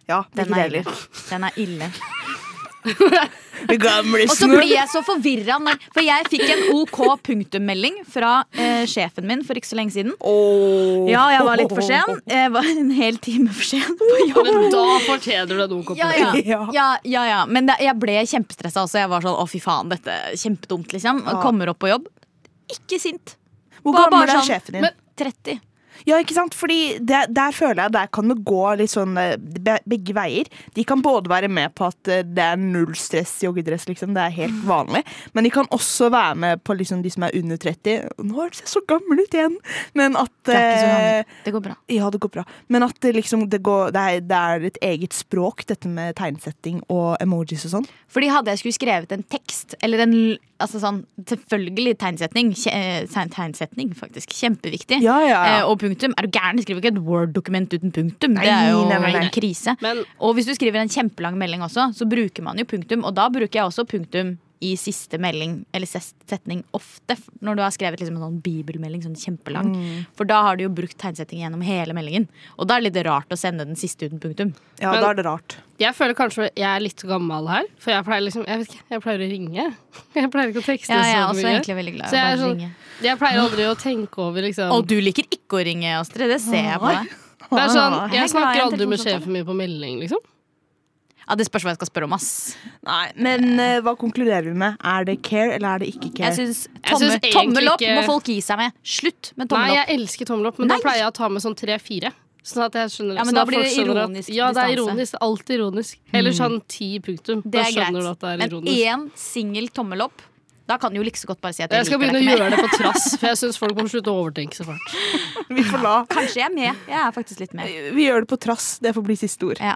Ja, 0.08 0.24
Den 0.36 0.54
er 0.54 0.70
ille. 0.70 0.86
Den 1.30 1.48
er 1.48 1.60
ille. 1.60 1.92
Og 3.66 4.34
så 4.36 4.48
blir 4.50 4.68
jeg 4.70 4.86
så 4.92 5.00
forvirra, 5.06 5.58
for 5.96 6.04
jeg 6.06 6.28
fikk 6.30 6.44
en 6.54 6.64
OK 6.76 7.00
punktum-melding 7.26 8.02
fra 8.12 8.44
eh, 8.54 8.84
sjefen 8.90 9.26
min 9.30 9.42
for 9.48 9.58
ikke 9.58 9.70
så 9.72 9.80
lenge 9.80 9.96
siden. 9.96 10.12
Oh. 10.20 11.08
Ja, 11.10 11.24
jeg 11.34 11.46
var 11.48 11.60
litt 11.62 11.74
for 11.74 11.86
sen. 11.86 12.20
Jeg 12.30 12.52
var 12.54 12.68
en 12.70 12.92
hel 12.94 13.18
time 13.24 13.54
for 13.56 13.66
sen 13.66 13.98
på. 13.98 14.10
Men 14.46 14.68
da 14.74 14.84
fortjener 15.08 15.50
du 15.50 15.64
en 15.64 15.78
OK 15.80 15.94
punktum. 15.94 16.04
ja, 16.46 16.60
ja, 16.76 16.90
ja, 17.02 17.24
ja. 17.32 17.40
Men 17.50 17.72
det, 17.72 17.80
jeg 17.88 17.98
ble 18.02 18.20
kjempestressa 18.36 18.86
også. 18.86 19.02
Jeg 19.02 19.14
var 19.16 19.26
sånn 19.26 19.40
å, 19.40 19.48
fy 19.50 19.64
faen, 19.64 19.90
dette 19.94 20.14
er 20.14 20.38
kjempedumt, 20.40 20.94
liksom. 20.94 21.24
Ja. 21.26 21.40
Kommer 21.42 21.74
opp 21.74 21.82
på 21.82 21.90
jobb. 21.90 22.12
Ikke 22.72 23.00
sint. 23.02 23.38
Hvor 23.84 23.94
Bare 23.94 24.10
gammel 24.10 24.30
er 24.30 24.38
sånn, 24.40 24.50
sjefen 24.50 24.80
din? 24.80 24.86
Men 24.88 25.02
30. 25.22 25.62
Ja, 26.06 26.18
ikke 26.20 26.36
sant? 26.36 26.54
Fordi 26.54 26.98
der, 27.00 27.30
der 27.32 27.54
føler 27.56 27.86
jeg 27.86 27.94
der 27.96 28.10
kan 28.14 28.28
det 28.28 28.36
gå 28.46 28.64
litt 28.78 28.92
sånn 28.92 29.16
eh, 29.18 29.38
be- 29.40 29.78
begge 29.90 30.14
veier. 30.14 30.50
De 30.76 30.84
kan 30.86 31.00
både 31.02 31.32
være 31.32 31.48
med 31.50 31.72
på 31.78 31.86
at 31.88 32.10
eh, 32.12 32.20
det 32.28 32.44
er 32.44 32.60
null 32.60 32.92
stress 33.00 33.32
joggedress, 33.46 33.86
liksom. 33.88 34.12
Det 34.14 34.26
er 34.26 34.34
helt 34.36 34.58
vanlig. 34.68 35.02
Men 35.34 35.48
de 35.48 35.54
kan 35.56 35.70
også 35.74 36.10
være 36.14 36.36
med 36.44 36.64
på 36.68 36.76
liksom 36.78 37.00
de 37.06 37.14
som 37.14 37.24
er 37.26 37.38
under 37.40 37.58
30. 37.64 38.10
Nå 38.28 38.48
ser 38.52 38.66
jeg 38.66 38.74
så 38.74 38.84
gammel 38.92 39.24
ut 39.24 39.38
igjen! 39.40 39.56
Men 39.98 40.20
at 40.20 40.34
Det 40.46 40.58
er 40.60 40.68
ikke 40.68 40.82
så 40.84 40.90
eh, 40.90 41.00
gammel. 41.00 41.40
Det 41.48 41.56
går 41.56 41.66
bra. 41.70 41.78
Ja, 41.96 42.12
det 42.12 42.22
går 42.28 42.34
bra. 42.36 42.46
Men 42.76 42.88
at 42.90 43.00
det 43.08 43.14
liksom 43.16 43.48
det, 43.56 43.62
går, 43.66 43.96
det, 43.96 44.04
er, 44.18 44.26
det 44.34 44.42
er 44.52 44.68
et 44.74 44.82
eget 44.92 45.16
språk, 45.16 45.64
dette 45.72 45.88
med 45.90 46.18
tegnsetting 46.20 46.84
og 46.92 47.16
emojis 47.24 47.64
og 47.70 47.78
sånn. 47.80 47.88
Fordi 48.12 48.34
hadde 48.36 48.52
jeg 48.52 48.66
skulle 48.66 48.78
skrevet 48.82 49.16
en 49.16 49.24
tekst, 49.32 49.80
eller 49.80 50.04
en 50.06 50.18
altså 50.64 50.80
sånn, 50.80 51.02
selvfølgelig 51.28 51.98
tegnsetning, 52.00 52.52
eh, 52.72 53.06
tegn- 53.12 53.32
tegnsetning 53.34 53.94
faktisk, 53.96 54.30
kjempeviktig, 54.32 55.02
Ja, 55.04 55.20
ja, 55.20 55.28
ja. 55.28 55.58
Eh, 55.60 55.66
og 55.70 55.80
punktum, 55.80 56.14
er 56.18 56.28
du 56.28 56.32
gæren? 56.40 56.62
Skriver 56.64 56.82
ikke 56.82 56.94
et 56.96 57.02
Word-dokument 57.04 57.74
uten 57.74 57.92
punktum. 57.92 58.34
Nei, 58.38 58.44
det 58.46 58.54
er 58.54 58.72
jo 58.72 58.88
nei, 58.88 59.00
nei, 59.00 59.12
nei. 59.12 59.24
en 59.26 59.32
krise. 59.32 59.76
Men 59.82 60.04
Og 60.20 60.36
hvis 60.36 60.46
du 60.46 60.54
skriver 60.56 60.76
en 60.82 60.90
kjempelang 60.90 61.36
melding 61.38 61.62
også, 61.62 61.94
så 61.96 62.08
bruker 62.08 62.42
man 62.44 62.58
jo 62.58 62.64
punktum, 62.66 63.04
og 63.06 63.16
da 63.16 63.28
bruker 63.30 63.52
jeg 63.62 63.64
også 63.70 63.86
punktum 63.88 64.38
i 64.66 64.72
siste 64.80 65.20
melding 65.22 65.60
eller 65.76 65.86
setning 65.90 66.64
ofte. 66.76 67.18
Når 67.46 67.60
du 67.60 67.62
har 67.66 67.74
skrevet 67.76 68.02
liksom 68.02 68.18
en 68.18 68.24
sånn 68.26 68.40
bibelmelding 68.46 69.04
sånn 69.06 69.18
kjempelang. 69.20 69.70
Mm. 69.76 70.06
For 70.18 70.26
da 70.30 70.40
har 70.48 70.58
du 70.58 70.64
jo 70.66 70.72
brukt 70.74 70.98
tegnsetting 71.02 71.44
gjennom 71.44 71.62
hele 71.66 71.94
meldingen. 71.98 72.26
Og 72.58 72.68
da 72.70 72.78
er 72.80 72.84
det 72.86 72.90
litt 72.94 73.06
rart 73.08 73.30
å 73.30 73.38
sende 73.38 73.68
den 73.70 73.78
siste 73.80 74.08
uten 74.10 74.20
punktum. 74.24 74.56
Ja, 74.82 74.92
Men- 74.96 75.02
da 75.06 75.10
er 75.12 75.20
det 75.22 75.26
rart. 75.28 75.58
jeg 75.80 75.94
føler 75.96 76.16
kanskje 76.18 76.50
jeg 76.56 76.66
er 76.66 76.80
litt 76.82 77.04
gammel 77.06 77.48
her. 77.52 77.66
For 77.80 77.92
jeg 77.92 78.04
pleier 78.06 78.22
liksom 78.26 78.46
Jeg 78.48 78.60
vet 78.60 78.68
ikke, 78.74 78.84
jeg 78.92 79.02
pleier 79.02 79.20
å 79.20 79.30
ringe. 79.32 79.66
Jeg 80.16 80.32
pleier 80.32 80.50
ikke 80.52 80.64
å 80.64 80.68
tekste 80.72 80.90
Ja, 80.90 81.02
jeg 81.04 81.16
er 81.16 81.22
så 81.22 81.30
også 81.32 81.44
mye. 81.46 81.54
egentlig 81.56 81.76
veldig 81.76 81.94
glad 81.96 82.10
Så 82.10 82.16
i 82.16 82.20
å 82.20 82.24
jeg, 82.24 82.34
er 82.34 82.42
sånn, 82.42 82.72
jeg 83.06 83.20
pleier 83.20 83.40
aldri 83.46 83.64
å 83.70 83.76
tenke 83.80 84.18
over 84.24 84.42
liksom 84.42 84.72
Og 84.72 84.88
du 84.88 84.96
liker 85.02 85.24
ikke 85.30 85.60
å 85.60 85.64
ringe, 85.66 85.92
Astrid. 86.00 86.30
Det 86.32 86.42
ser 86.42 86.64
jeg 86.72 86.80
på 86.80 86.88
deg. 86.92 87.10
Det 87.46 87.62
er 87.62 87.70
sånn, 87.70 87.96
Jeg 88.12 88.24
er 88.24 88.32
snakker 88.32 88.62
aldri 88.66 88.88
med 88.90 89.00
sjefen 89.00 89.28
min 89.36 89.46
på 89.46 89.56
melding, 89.56 90.00
liksom. 90.02 90.20
Ja, 91.28 91.36
Det 91.36 91.46
spørs 91.48 91.64
hva 91.66 91.72
jeg 91.74 91.80
skal 91.80 91.88
spørre 91.90 92.04
om. 92.06 92.14
ass 92.14 92.56
Nei, 92.86 93.12
Men 93.16 93.60
eh, 93.60 93.80
hva 93.82 93.96
konkluderer 93.98 94.44
vi 94.46 94.54
med? 94.54 94.78
Er 94.84 95.06
det 95.06 95.22
care, 95.24 95.54
eller 95.56 95.76
er 95.76 95.80
det 95.80 95.88
ikke 95.96 96.12
care? 96.16 96.30
Jeg 96.30 96.36
synes 96.36 96.68
Jeg 96.84 96.98
synes 96.98 97.16
egentlig 97.18 97.34
tommel 97.34 97.70
opp 97.74 97.82
ikke- 97.82 97.96
må 97.98 98.06
folk 98.06 98.24
gi 98.30 98.40
seg 98.42 98.58
med. 98.58 98.72
Slutt 98.84 99.32
med 99.36 99.50
Nei, 99.50 99.56
tommel 99.56 99.74
jeg 99.76 99.88
elsker 100.00 100.26
tommel 100.26 100.48
opp, 100.48 100.60
men 100.60 100.68
Nei. 100.68 100.78
da 100.78 100.82
pleier 100.84 101.02
jeg 101.04 101.08
å 101.08 101.14
ta 101.14 101.30
med 101.30 101.42
sånn 101.42 101.56
tre-fire. 101.58 102.12
Sånn 102.46 102.62
at 102.64 102.74
jeg 102.78 102.90
skjønner 102.94 103.16
Ja, 103.18 103.24
men 103.24 103.34
sånn 103.34 103.34
da 103.34 103.42
at 103.42 103.48
blir 103.48 103.58
folk 103.58 103.66
det 103.66 103.74
skjønner 103.74 103.98
at- 103.98 104.10
ironisk 104.10 104.30
Ja, 104.30 104.52
det 104.52 104.58
er 104.62 104.68
distanse. 104.76 104.86
ironisk. 104.86 105.14
Alltid 105.22 105.56
ironisk. 105.60 105.98
Eller 106.14 106.32
sånn 106.32 106.62
ti 106.68 107.00
punktum. 107.00 107.42
Det 107.42 107.52
Da 107.52 107.60
er 107.60 107.72
skjønner 107.74 107.90
du 107.90 108.06
greit. 108.06 108.12
at 108.12 108.20
det 108.20 108.30
er 108.30 108.38
Men 108.38 108.50
ironisk. 108.50 108.86
én 108.86 109.12
singel 109.18 109.70
tommel 109.74 110.02
opp, 110.04 110.22
da 110.68 110.78
kan 110.78 110.92
du 110.94 110.98
jo 110.98 111.04
like 111.04 111.16
så 111.18 111.26
godt 111.26 111.42
bare 111.42 111.54
si 111.54 111.64
at 111.64 111.72
Jeg 111.72 111.80
jeg 111.80 111.86
skal 111.88 112.00
liker 112.00 112.14
begynne 112.14 112.22
å 112.22 112.22
deg 112.22 112.30
ikke 112.30 112.38
gjøre 112.38 112.50
mer. 112.52 112.58
det 112.58 112.70
på 112.70 112.78
trass, 112.78 113.18
for 113.18 113.26
jeg 113.28 113.38
syns 113.38 113.58
folk 113.58 113.74
må 113.76 113.90
slutte 113.90 114.14
å 114.14 114.18
overtenke 114.22 114.54
så 114.54 114.66
fælt. 114.66 115.50
Vi 115.50 115.64
får 115.64 115.82
la. 115.82 116.06
Kanskje 116.06 116.36
jeg 116.36 116.46
er 116.52 116.54
med. 116.54 116.76
Jeg 116.88 117.02
er 117.02 117.12
faktisk 117.12 117.40
litt 117.40 117.54
med. 117.56 117.94
Vi 117.96 118.06
gjør 118.06 118.20
det 118.22 118.28
på 118.30 118.38
trass. 118.40 118.78
Det 118.80 118.94
får 118.94 119.04
bli 119.04 119.16
siste 119.16 119.42
ord. 119.44 119.58
Ja. 119.60 119.76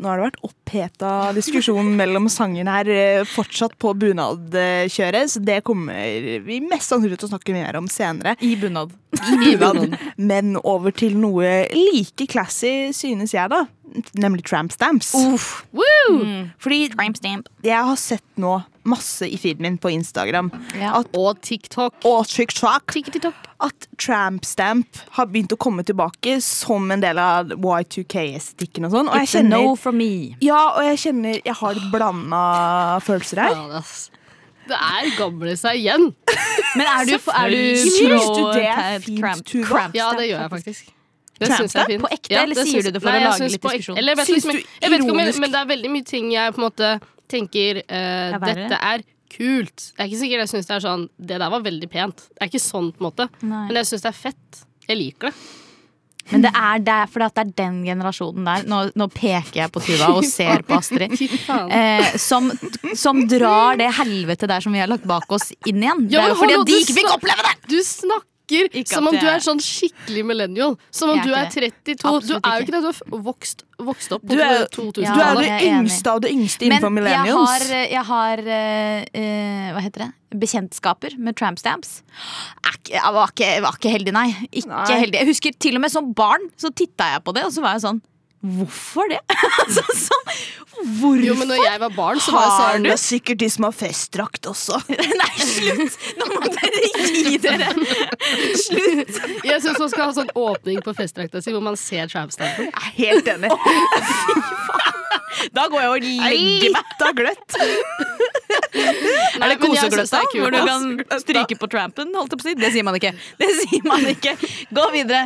Nå 0.00 0.08
har 0.08 0.16
det 0.16 0.28
vært 0.30 0.44
oppheta 0.48 1.10
diskusjon 1.36 1.90
mellom 1.98 2.28
sangerne 2.32 2.72
her, 2.78 2.88
eh, 2.88 3.24
fortsatt 3.28 3.74
på 3.80 3.92
bunadkjøret, 4.00 5.28
så 5.34 5.42
det 5.44 5.58
kommer 5.66 6.40
vi 6.46 6.60
mest 6.64 6.88
sannsynlig 6.88 7.18
til 7.20 7.28
å 7.28 7.32
snakke 7.34 7.52
mer 7.52 7.76
om 7.76 7.88
senere. 7.90 8.32
I 8.40 8.54
bunad. 8.56 8.94
I 9.44 9.56
bunad. 9.60 9.98
Men 10.16 10.56
over 10.64 10.94
til 10.96 11.18
noe 11.20 11.66
like 11.74 12.26
classy, 12.32 12.94
synes 12.96 13.36
jeg, 13.36 13.52
da. 13.52 13.66
Nemlig 14.16 14.46
tramp 14.48 14.72
stamps. 14.72 15.12
Mm. 15.12 16.50
Fordi 16.62 16.84
jeg 16.88 17.84
har 17.90 17.96
sett 18.00 18.24
nå 18.40 18.60
masse 18.90 19.28
i 19.28 19.38
feeden 19.40 19.64
min 19.66 19.78
på 19.80 19.92
Instagram 19.94 20.50
at, 20.76 21.10
og 21.16 21.40
TikTok. 21.46 21.96
Og 22.08 22.28
TikTok 22.28 22.92
at 23.60 23.88
tramp 24.00 24.46
stamp 24.48 25.00
har 25.16 25.28
begynt 25.30 25.52
å 25.54 25.58
komme 25.60 25.84
tilbake 25.86 26.38
som 26.44 26.90
en 26.92 27.02
del 27.02 27.20
av 27.20 27.52
Y2K-estetikken 27.56 28.88
og 28.88 28.94
sånn. 28.94 29.10
It's 29.12 29.34
a 29.34 29.40
kjenner, 29.40 29.66
no 29.66 29.74
from 29.78 30.00
me. 30.00 30.36
Ja, 30.44 30.62
og 30.76 30.86
jeg 30.88 31.02
kjenner 31.06 31.40
jeg 31.40 31.58
har 31.60 31.76
litt 31.76 31.90
blanda 31.92 32.44
følelser 33.04 33.44
her. 33.44 33.84
Det 34.70 34.78
er 34.78 35.10
gamle 35.18 35.56
seg 35.58 35.80
igjen. 35.82 36.10
Men 36.78 36.86
er 36.86 37.08
du, 37.08 37.16
er 37.16 37.50
du 37.50 37.60
du 38.38 38.46
er 38.62 39.42
Tuva? 39.42 39.68
tramp 39.74 39.98
Ja, 39.98 40.12
det 40.16 40.30
gjør 40.30 40.44
jeg 40.44 40.52
faktisk. 40.58 40.96
Det 41.40 41.48
syns 41.56 41.74
jeg 41.74 41.82
er 41.82 41.90
fint. 41.94 42.02
På 42.04 42.10
ekte, 42.14 42.32
Ja, 42.34 42.42
eller 42.44 42.60
sier 42.68 42.82
du 42.84 42.90
det 42.94 43.00
for 43.02 43.10
Nei, 43.10 43.20
å 43.22 43.30
lage 43.30 43.48
litt 43.48 43.62
på 43.64 43.70
ekte. 43.70 43.78
diskusjon? 43.80 43.98
Eller, 44.02 44.20
Syns 44.28 44.44
du 44.44 44.50
jeg 44.52 44.60
ikke 44.64 44.82
jeg, 44.84 45.00
ironisk? 45.00 45.40
men 45.40 45.54
det 45.54 45.60
er 45.62 45.70
veldig 45.72 45.90
mye 45.96 46.04
ting 46.10 46.28
jeg 46.34 46.52
på 46.56 46.60
en 46.62 46.66
måte 46.68 46.90
tenker 47.30 47.80
uh, 47.86 48.36
Er? 48.36 48.38
Dette 48.44 48.78
er 48.92 49.04
kult. 49.30 49.88
Jeg 49.96 50.02
er 50.02 50.08
ikke 50.10 50.20
sikker 50.24 50.42
jeg 50.44 50.50
syns 50.50 50.66
det 50.66 50.74
er 50.76 50.84
sånn 50.84 51.04
Det 51.16 51.38
der 51.38 51.50
var 51.56 51.62
veldig 51.64 51.88
pent. 51.92 52.16
Det 52.34 52.42
er 52.44 52.50
ikke 52.52 52.62
sånn, 52.64 52.92
på 52.92 53.04
en 53.04 53.08
måte. 53.10 53.28
Nei. 53.42 53.64
Men 53.70 53.80
jeg 53.80 53.90
syns 53.92 54.02
det 54.06 54.10
er 54.12 54.20
fett. 54.20 54.62
Jeg 54.90 54.98
liker 54.98 55.30
det. 55.30 55.36
Men 56.30 56.42
det 56.44 56.50
er 56.54 56.82
der, 56.86 57.06
for 57.10 57.24
det 57.24 57.42
er 57.42 57.48
den 57.58 57.78
generasjonen 57.82 58.44
der 58.46 58.66
Nå, 58.70 58.76
nå 58.94 59.06
peker 59.10 59.56
jeg 59.64 59.72
på 59.74 59.80
Tuva 59.82 60.10
og 60.14 60.26
ser 60.28 60.62
på 60.62 60.76
Astrid. 60.76 61.14
Eh, 61.74 62.10
som, 62.22 62.50
som 62.94 63.22
drar 63.30 63.78
det 63.80 63.88
helvete 63.96 64.46
der 64.50 64.62
som 64.62 64.72
vi 64.76 64.78
har 64.82 64.90
lagt 64.90 65.06
bak 65.10 65.26
oss, 65.34 65.48
inn 65.66 65.80
igjen. 65.82 66.04
det 66.06 66.14
Ja, 66.14 66.26
er 66.28 66.34
jo 66.34 66.38
fordi 66.38 66.58
at 66.60 66.66
de 66.68 66.76
ikke 66.84 66.96
fikk 67.00 67.10
oppleve 67.16 67.46
det! 67.48 67.54
Du 67.72 67.78
snakker 67.82 68.26
Ikke 68.50 68.90
som 68.90 69.08
om 69.08 69.16
du 69.16 69.26
er 69.26 69.42
sånn 69.44 69.60
skikkelig 69.62 70.24
millennial. 70.26 70.76
Som 70.94 71.12
om 71.14 71.20
er 71.20 71.26
du 71.26 71.34
er 71.34 71.48
ikke 71.48 71.70
32. 71.96 72.20
Du 72.26 72.34
er 72.36 72.60
jo 72.60 72.66
ikke. 72.66 72.74
det. 72.74 72.80
Du 72.80 72.88
har 72.88 73.24
vokst, 73.26 73.64
vokst 73.90 74.14
opp 74.16 74.24
på 74.24 74.36
Du 74.36 74.42
er, 74.44 74.64
2000 74.74 75.04
du 75.06 75.24
er 75.24 75.40
det 75.40 75.58
yngste 75.70 76.14
av 76.14 76.22
det 76.24 76.32
yngste 76.34 76.68
innenfor 76.68 76.94
Men 76.94 77.10
jeg 77.10 77.36
har, 77.36 77.66
jeg 77.94 78.06
har 78.10 78.44
uh, 78.46 79.20
eh, 79.22 79.70
hva 79.74 79.84
heter 79.86 80.06
det? 80.06 80.10
bekjentskaper 80.30 81.16
med 81.18 81.34
tramp 81.38 81.58
stamps. 81.58 82.04
Jeg 82.86 83.14
var 83.14 83.32
ikke, 83.32 83.48
var 83.64 83.78
ikke 83.78 83.90
heldig, 83.90 84.12
nei. 84.14 84.28
Ikke 84.50 84.70
Nei. 84.70 85.00
heldig. 85.00 85.18
Jeg 85.18 85.30
husker 85.32 85.56
til 85.58 85.78
og 85.78 85.82
med 85.82 85.90
som 85.90 86.12
barn 86.14 86.46
så 86.60 86.70
titta 86.70 87.16
jeg 87.16 87.24
på 87.26 87.34
det, 87.34 87.42
og 87.48 87.54
så 87.54 87.64
var 87.64 87.74
jeg 87.74 87.86
sånn 87.88 87.98
Hvorfor 88.40 89.10
det? 89.10 89.18
altså, 89.62 89.82
sånn, 89.92 90.28
hvorfor 90.96 91.20
Jo, 91.20 91.34
men 91.36 91.50
når 91.52 91.58
jeg 91.60 91.80
var 91.82 91.92
barn, 91.92 92.20
så 92.24 92.32
var 92.32 92.46
jeg 92.46 92.54
Har 92.62 92.78
du 92.86 93.02
sikkert 93.02 93.40
de 93.42 93.48
som 93.52 93.66
har 93.68 93.74
festdrakt 93.76 94.48
også. 94.48 94.80
Nei, 95.20 95.32
slutt! 95.44 95.98
Nå 96.16 96.28
må 96.32 96.40
dere 96.46 96.84
gi 96.88 97.36
dere! 97.42 97.68
Slutt! 98.64 99.20
Jeg 99.44 99.60
syns 99.60 99.76
man 99.76 99.92
skal 99.92 100.06
ha 100.06 100.14
sånn 100.16 100.32
åpning 100.32 100.80
på 100.86 100.96
festdrakta 100.96 101.44
si 101.44 101.52
hvor 101.52 101.64
man 101.64 101.76
ser 101.80 102.08
trampstampen. 102.08 102.72
Helt 102.96 103.28
enig. 103.28 103.52
Da 105.54 105.66
går 105.70 105.80
jeg 105.80 105.90
og 105.90 106.04
legger 106.04 106.72
meg. 106.74 106.96
Av 107.00 107.14
gløtt. 107.16 107.54
Er 109.40 109.52
det 109.52 109.56
kosegløtt, 109.62 110.10
da? 110.12 110.20
Hvor 110.34 110.52
du 110.52 110.58
kan 110.66 111.20
stryke 111.22 111.56
på 111.60 111.68
trampen? 111.70 112.10
Holdt 112.16 112.34
jeg 112.34 112.40
på 112.40 112.44
å 112.44 112.48
si. 112.50 112.56
Det 112.60 112.72
sier 112.74 112.86
man 112.86 112.98
ikke. 112.98 113.12
Det 113.40 113.50
sier 113.62 113.86
man 113.86 114.04
ikke. 114.10 114.34
Gå 114.76 114.86
videre. 114.94 115.22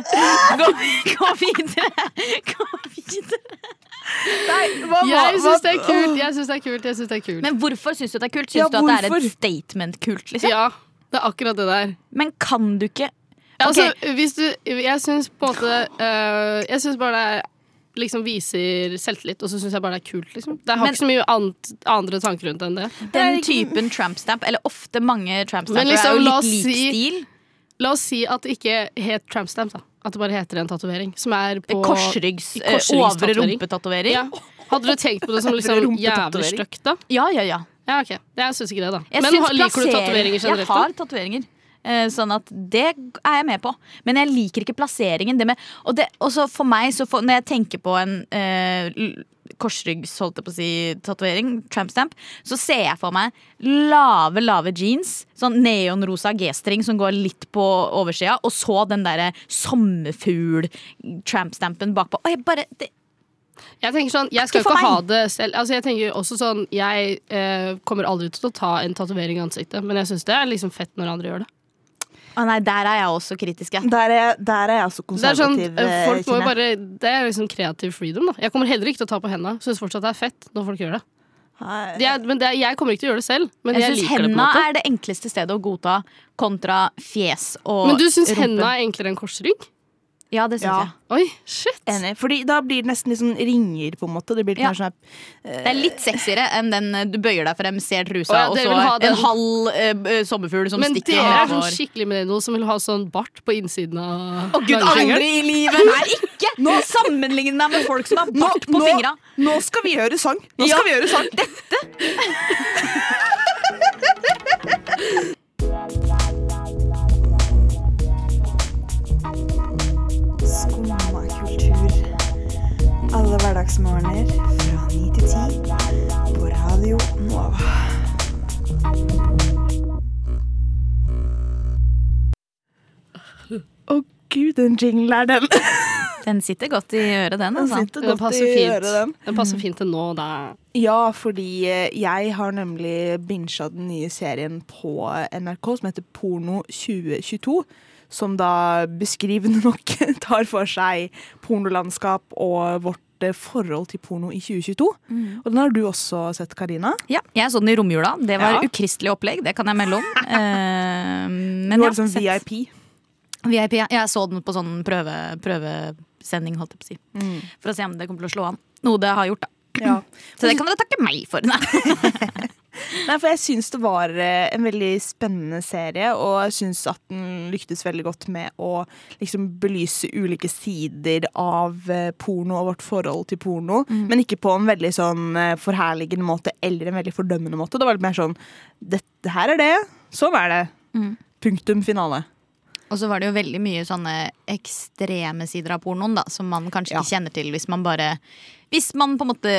Gå, 0.61 0.69
gå 1.11 1.31
videre. 1.41 2.07
Gå 2.51 2.69
Nei, 4.49 4.65
hva, 4.85 5.01
Jeg 5.09 5.39
syns 5.41 5.63
det 5.65 5.71
er 5.73 5.79
kult. 5.85 6.17
Jeg 6.19 6.33
synes 6.35 6.49
det 6.49 6.55
er 6.55 6.63
kult, 6.65 6.85
jeg 6.85 6.97
synes 6.99 7.09
det 7.11 7.17
er 7.17 7.23
kult. 7.25 7.41
Men 7.45 7.57
hvorfor 7.61 7.95
syns 7.97 8.13
du 8.13 8.19
det 8.21 8.27
er 8.29 8.33
kult? 8.37 8.51
Syns 8.53 8.61
Ja, 8.61 8.67
du 8.69 8.77
at 8.77 8.89
det 8.89 9.11
er 9.11 9.17
et 9.17 9.31
statement-kult? 9.33 10.31
Liksom? 10.35 10.51
Ja, 10.51 10.67
det 11.13 11.19
er 11.21 11.27
akkurat 11.29 11.57
det 11.57 11.67
der. 11.69 11.95
Men 12.11 12.33
kan 12.41 12.75
du 12.81 12.85
ikke 12.89 13.09
Altså, 13.63 13.85
hvis 14.17 14.33
du 14.35 14.43
Jeg 14.67 14.99
syns 14.99 15.29
på 15.31 15.47
en 15.47 15.53
måte 15.55 15.75
uh, 15.95 16.59
Jeg 16.67 16.81
syns 16.83 16.97
bare 16.99 17.13
det 17.15 17.25
er 17.39 17.51
liksom 17.95 18.25
viser 18.25 18.97
selvtillit, 18.99 19.39
og 19.39 19.47
så 19.47 19.55
syns 19.61 19.71
jeg 19.71 19.79
bare 19.81 19.95
det 19.95 20.01
er 20.03 20.09
kult. 20.09 20.33
Liksom. 20.35 20.57
Det 20.67 20.73
har 20.75 20.83
Men- 20.83 20.91
ikke 20.91 20.99
så 20.99 21.07
mye 21.07 21.23
annet, 21.31 21.69
andre 21.87 22.19
tanker 22.19 22.49
rundt 22.49 22.65
enn 22.65 22.75
det. 22.75 22.89
Den 23.13 23.37
typen 23.41 23.87
trampstamp, 23.89 24.43
eller 24.43 24.59
ofte 24.67 24.99
mange 24.99 25.31
Men 25.31 25.47
trampstamper, 25.47 25.87
liksom, 25.87 26.11
er 26.11 26.17
jo 26.17 26.25
litt 26.25 26.43
lik 26.49 26.65
si- 26.65 26.89
stil. 26.91 27.21
La 27.79 27.93
oss 27.95 28.03
si 28.03 28.25
at 28.27 28.41
det 28.43 28.57
ikke 28.57 28.89
het 28.99 29.23
trampstamp, 29.31 29.71
da. 29.71 29.79
At 30.05 30.13
det 30.13 30.21
bare 30.21 30.35
heter 30.37 30.61
en 30.61 30.67
tatovering. 30.69 31.13
Som 31.17 31.33
er 31.33 31.59
på 31.65 31.79
Korsryggs, 31.81 32.51
korsryggs 32.61 32.91
korsryggstatovering. 32.91 33.55
rumpetatovering. 33.55 34.13
Ja. 34.13 34.27
Hadde 34.69 34.91
du 34.91 34.95
tenkt 35.01 35.25
på 35.25 35.33
det 35.33 35.41
som 35.45 35.55
liksom 35.59 35.97
jævlig 35.97 36.45
stygt, 36.51 36.83
da? 36.85 36.93
Ja, 37.09 37.25
ja, 37.33 37.45
ja. 37.45 37.59
Ja, 37.85 37.99
ok. 38.01 38.15
Jeg 38.37 38.55
syns 38.57 38.71
ikke 38.73 38.85
det, 38.85 38.91
da. 38.95 39.01
Jeg 39.13 39.21
Men 39.25 39.35
syns 39.35 39.51
liker 39.53 39.85
du 39.85 39.91
tatoveringer 39.93 40.39
generelt? 40.39 40.63
Jeg 40.63 40.69
har 40.73 40.95
tatoveringer. 41.01 41.43
Eh, 41.85 42.07
Sånn 42.13 42.33
at 42.33 42.45
det 42.49 42.87
er 42.89 43.39
jeg 43.39 43.47
med 43.47 43.59
på. 43.63 43.71
Men 44.07 44.15
jeg 44.21 44.33
liker 44.33 44.61
ikke 44.65 44.79
plasseringen. 44.81 45.37
Det 45.37 45.47
med, 45.49 45.57
og 45.85 45.91
det, 45.99 46.05
for 46.51 46.65
meg, 46.67 46.85
så 46.95 47.03
for, 47.09 47.19
når 47.25 47.33
jeg 47.39 47.49
tenker 47.53 47.79
på 47.85 47.93
en 47.99 48.13
eh, 48.33 48.89
korsryggs, 49.61 50.13
holdt 50.19 50.37
jeg 50.39 50.45
på 50.45 50.51
å 50.51 50.55
si, 50.55 50.95
tatovering, 51.05 51.47
trampstamp, 51.71 52.11
så 52.47 52.55
ser 52.59 52.83
jeg 52.89 52.97
for 53.01 53.11
meg 53.15 53.27
lave, 53.63 54.39
lave 54.43 54.71
jeans, 54.75 55.11
sånn 55.37 55.61
neonrosa 55.63 56.33
G-string 56.37 56.81
som 56.85 56.97
går 56.99 57.11
litt 57.15 57.43
på 57.55 57.65
oversida, 57.95 58.35
og 58.43 58.51
så 58.53 58.85
den 58.89 59.03
derre 59.05 59.29
sommerfugl-trampstampen 59.61 61.93
bakpå. 61.95 62.15
Og 62.23 62.29
jeg 62.33 62.39
bare 62.47 62.65
det, 62.79 62.89
Jeg 63.79 63.91
tenker 63.95 64.11
sånn, 64.11 64.27
jeg 64.35 64.47
skal 64.49 64.61
ikke 64.65 64.83
ha 64.83 65.01
det 65.07 65.25
selv. 65.31 65.55
Altså, 65.55 65.73
jeg 65.77 65.83
tenker 65.85 66.11
også 66.19 66.35
sånn 66.35 66.67
Jeg 66.75 67.23
eh, 67.31 67.79
kommer 67.87 68.03
aldri 68.09 68.27
til 68.35 68.49
å 68.49 68.51
ta 68.51 68.83
en 68.83 68.91
tatovering 68.97 69.37
i 69.39 69.45
ansiktet, 69.45 69.79
men 69.83 69.95
jeg 70.01 70.07
syns 70.11 70.27
det 70.27 70.35
er 70.35 70.51
liksom 70.51 70.71
fett 70.75 70.91
når 70.99 71.07
andre 71.13 71.27
gjør 71.29 71.39
det. 71.45 71.51
Å 72.35 72.45
nei, 72.45 72.59
der 72.59 72.85
er 72.91 72.99
jeg 73.01 73.07
også 73.15 73.37
kritisk. 73.39 73.71
jeg. 73.77 73.89
Der 73.91 74.11
er, 74.11 74.35
der 74.39 74.69
er 74.69 74.79
jeg 74.81 74.85
også 74.91 75.03
Det 75.07 75.23
er 75.31 75.35
sånn, 75.39 75.55
konservativ. 75.57 75.79
eh, 75.79 76.05
folk 76.09 76.27
må 76.27 76.39
bare 76.45 76.67
Det 76.75 77.09
er 77.11 77.25
liksom 77.29 77.47
kreativ 77.51 77.93
freedom, 77.95 78.25
da. 78.31 78.33
Jeg 78.41 78.51
kommer 78.51 78.67
heller 78.67 78.87
ikke 78.91 78.97
til 79.03 79.07
å 79.07 79.13
ta 79.15 79.19
på 79.23 79.29
henda. 79.31 79.55
Syns 79.63 79.79
fortsatt 79.79 80.01
det 80.03 80.11
er 80.11 80.19
fett 80.19 80.49
når 80.53 80.65
folk 80.65 80.79
gjør 80.79 80.97
det. 80.97 81.03
Det 81.99 82.03
er, 82.03 82.19
men 82.27 82.37
det 82.37 82.49
jeg 82.59 82.75
kommer 82.75 82.91
ikke 82.97 82.99
til 83.05 83.07
å 83.07 83.13
gjøre 83.13 83.21
det 83.23 83.29
selv, 83.29 83.51
men 83.63 83.75
jeg, 83.77 83.81
Jeg 83.85 83.91
syns 83.95 84.01
liker 84.01 84.09
det. 84.09 84.15
på 84.15 84.25
en 84.25 84.31
henda 84.33 84.43
måte 84.43 84.63
er 84.67 84.73
det 84.75 84.81
enkleste 84.89 85.29
stedet 85.31 85.55
å 85.55 85.61
godta 85.63 85.93
kontra 86.35 86.79
fjes 86.99 87.45
og 87.63 87.87
Men 87.87 87.95
du 88.01 88.09
syns 88.11 88.33
rumpe. 88.33 88.41
henda 88.43 88.73
er 88.75 88.83
enklere 88.83 89.07
enn 89.13 89.15
korsrygg? 89.15 89.63
Ja, 90.33 90.47
det 90.49 90.57
syns 90.59 90.65
Ja. 90.65 90.79
jeg. 90.81 90.89
Oi, 91.15 91.25
shit! 91.45 91.81
Enig. 91.87 92.15
Fordi 92.17 92.43
da 92.45 92.59
blir 92.61 92.81
det 92.81 92.87
nesten 92.89 93.09
litt 93.11 93.19
sånn 93.19 93.35
ringer, 93.37 93.91
på 93.95 94.05
en 94.07 94.13
måte. 94.15 94.35
Det 94.35 94.43
blir 94.43 94.57
Ja. 94.59 94.71
sånn, 94.73 94.91
uh, 94.91 94.93
Det 95.45 95.67
er 95.69 95.73
litt 95.75 95.99
sexiere 96.01 96.49
enn 96.51 96.71
den 96.71 96.95
eh, 96.95 97.05
du 97.05 97.17
bøyer 97.19 97.45
deg 97.45 97.55
frem, 97.55 97.79
ser 97.79 98.03
trusa, 98.05 98.33
oh, 98.33 98.35
ja, 98.35 98.47
og 98.49 98.57
så 98.57 98.73
ha 98.73 98.97
den- 98.99 99.13
en 99.13 99.19
halv 99.21 99.67
uh, 99.69 100.23
sommerfugl 100.25 100.67
som 100.69 100.79
Men 100.81 100.93
stikker 100.95 101.13
dere 101.13 101.43
er 101.43 101.47
sånn 101.47 101.59
med 101.61 101.73
skikkelig 101.73 102.07
millennial 102.07 102.41
som 102.41 102.53
vil 102.55 102.65
ha 102.65 102.75
sånn 102.77 103.09
bart 103.11 103.41
på 103.45 103.51
innsiden 103.55 103.97
av 104.01 104.51
Å 104.51 104.59
gud, 104.65 104.81
aldri 104.81 105.39
i 105.39 105.41
livet! 105.43 105.85
Nei, 105.85 106.03
ikke! 106.17 106.49
Nå 106.57 106.81
sammenligner 106.81 107.57
deg 107.59 107.69
med 107.71 107.85
folk 107.85 108.07
som 108.07 108.17
har 108.17 108.25
bart 108.31 108.65
på 108.65 108.79
fingra. 108.81 109.15
nå 109.37 109.59
skal 109.61 109.81
vi 109.83 109.95
gjøre 109.95 110.17
sang! 110.17 110.37
Nå 110.57 110.65
Ja. 110.67 110.75
skal 110.75 110.85
vi 110.85 110.91
gjøre 110.91 111.07
sang! 111.07 111.27
Skumma 111.35 111.45
hverdagsmorgener 123.79 124.25
fra 124.59 124.87
9 124.91 125.13
til 125.13 125.23
10 125.27 126.35
på 126.39 126.45
Radio 126.53 126.97
Nova. 127.27 127.65
Å 133.91 133.97
gud, 134.33 134.53
den 134.57 134.77
jinglen 134.81 135.13
er 135.15 135.29
den. 135.35 135.49
Den 136.25 136.39
sitter 136.41 136.71
godt 136.73 136.89
i 136.97 137.03
øret, 137.05 137.35
den. 137.37 137.53
Den 137.53 137.57
Altså. 137.61 137.83
sitter 137.83 138.01
Den 138.01 138.09
godt 138.09 138.19
passer 138.23 138.47
i 138.47 138.53
fint. 138.55 138.71
øret, 138.73 138.93
den. 138.95 139.11
Den 139.27 139.35
passer 139.37 139.59
fint 139.61 139.77
til 139.77 139.91
nå, 139.91 140.05
da. 140.17 140.29
Ja, 140.73 141.11
fordi 141.13 141.67
eh, 141.69 141.91
jeg 142.01 142.31
har 142.33 142.55
nemlig 142.57 143.19
bincha 143.27 143.67
den 143.69 143.85
nye 143.91 144.09
serien 144.09 144.55
på 144.65 145.05
NRK 145.29 145.69
som 145.77 145.85
heter 145.91 146.07
Porno 146.17 146.63
2022. 146.65 147.59
Som 148.09 148.39
da 148.41 148.87
beskrivende 148.89 149.61
nok 149.67 149.85
tar 150.25 150.49
for 150.49 150.65
seg 150.65 151.13
pornolandskap 151.45 152.25
og 152.33 152.81
vårt 152.87 153.03
eh, 153.23 153.31
forhold 153.33 153.87
til 153.91 153.99
porno 153.99 154.31
i 154.31 154.39
2022. 154.39 154.87
Og 155.43 155.45
den 155.51 155.57
har 155.61 155.69
du 155.71 155.81
også 155.87 156.33
sett, 156.35 156.55
Karina. 156.55 156.91
Ja, 157.07 157.19
jeg 157.35 157.51
så 157.51 157.59
den 157.59 157.69
i 157.69 157.75
romjula. 157.79 158.15
Det 158.19 158.39
var 158.41 158.57
Ja. 158.57 158.61
ukristelig 158.67 159.11
opplegg, 159.13 159.43
det 159.43 159.55
kan 159.55 159.65
jeg 159.67 159.75
melde 159.77 159.95
om. 160.01 160.03
uh, 160.25 161.27
men 161.69 161.69
Du 161.79 161.81
var 161.85 161.91
liksom 161.95 162.11
ja, 162.21 162.37
VIP. 162.39 162.69
VIP. 163.45 163.73
ja. 163.79 163.87
Jeg 163.89 164.09
så 164.09 164.25
den 164.29 164.41
på 164.41 164.53
sånn 164.53 164.83
prøve, 164.83 165.15
prøvesending, 165.41 166.55
holdt 166.57 166.73
jeg 166.75 166.79
på 166.79 166.85
å 166.85 166.91
si. 166.93 166.97
Mm. 167.21 167.41
For 167.61 167.69
å 167.71 167.75
se 167.75 167.85
om 167.85 167.97
det 167.97 168.07
kommer 168.07 168.25
til 168.25 168.31
å 168.31 168.35
slå 168.35 168.47
an. 168.51 168.57
Noe 168.83 168.97
det 169.01 169.13
har 169.15 169.25
gjort, 169.31 169.41
da. 169.45 169.51
Ja. 169.81 170.01
Så 170.39 170.47
det 170.47 170.57
kan 170.57 170.65
dere 170.67 170.77
takke 170.79 171.01
meg 171.03 171.25
for. 171.27 171.41
Nei. 173.07 173.15
For 173.21 173.29
jeg 173.31 173.41
syns 173.41 173.69
det 173.73 173.79
var 173.83 174.11
eh, 174.11 174.49
en 174.55 174.65
veldig 174.67 174.91
spennende 175.03 175.61
serie, 175.65 176.11
og 176.15 176.37
jeg 176.45 176.55
syns 176.59 176.81
at 176.91 176.99
den 177.11 177.49
lyktes 177.53 177.85
veldig 177.85 178.05
godt 178.07 178.27
med 178.33 178.51
å 178.61 178.83
liksom 179.21 179.47
belyse 179.63 180.09
ulike 180.13 180.49
sider 180.51 181.27
av 181.39 181.89
eh, 181.93 182.11
porno 182.21 182.59
og 182.61 182.71
vårt 182.73 182.85
forhold 182.85 183.27
til 183.31 183.41
porno, 183.41 183.83
Mm. 183.85 184.05
men 184.09 184.21
ikke 184.23 184.37
på 184.41 184.51
en 184.55 184.65
veldig 184.67 184.89
sånn 184.95 185.35
eh, 185.37 185.55
forherligende 185.61 186.25
måte 186.25 186.51
eller 186.63 186.87
en 186.89 186.95
veldig 186.99 187.13
fordømmende 187.13 187.57
måte. 187.59 187.77
Det 187.79 187.85
var 187.87 187.97
litt 187.97 188.05
mer 188.05 188.15
sånn 188.17 188.35
Dette 188.81 189.29
her 189.33 189.53
er 189.53 189.57
det. 189.61 189.73
Sånn 190.15 190.35
er 190.37 190.49
det. 190.51 190.61
Mm. 190.97 191.11
Punktum 191.43 191.83
finale. 191.85 192.23
Og 192.93 192.99
så 193.01 193.07
var 193.09 193.19
det 193.19 193.27
jo 193.31 193.35
veldig 193.37 193.59
mye 193.63 193.83
sånne 193.87 194.13
ekstreme 194.51 195.47
sider 195.49 195.73
av 195.75 195.81
pornoen 195.83 196.15
da, 196.17 196.23
som 196.29 196.47
man 196.51 196.67
kanskje 196.73 196.95
ikke 196.95 197.09
kjenner 197.15 197.33
til 197.33 197.49
hvis 197.53 197.67
man 197.71 197.83
bare 197.85 198.15
Hvis 198.73 198.91
man 198.97 199.17
på 199.17 199.25
en 199.25 199.31
måte 199.33 199.53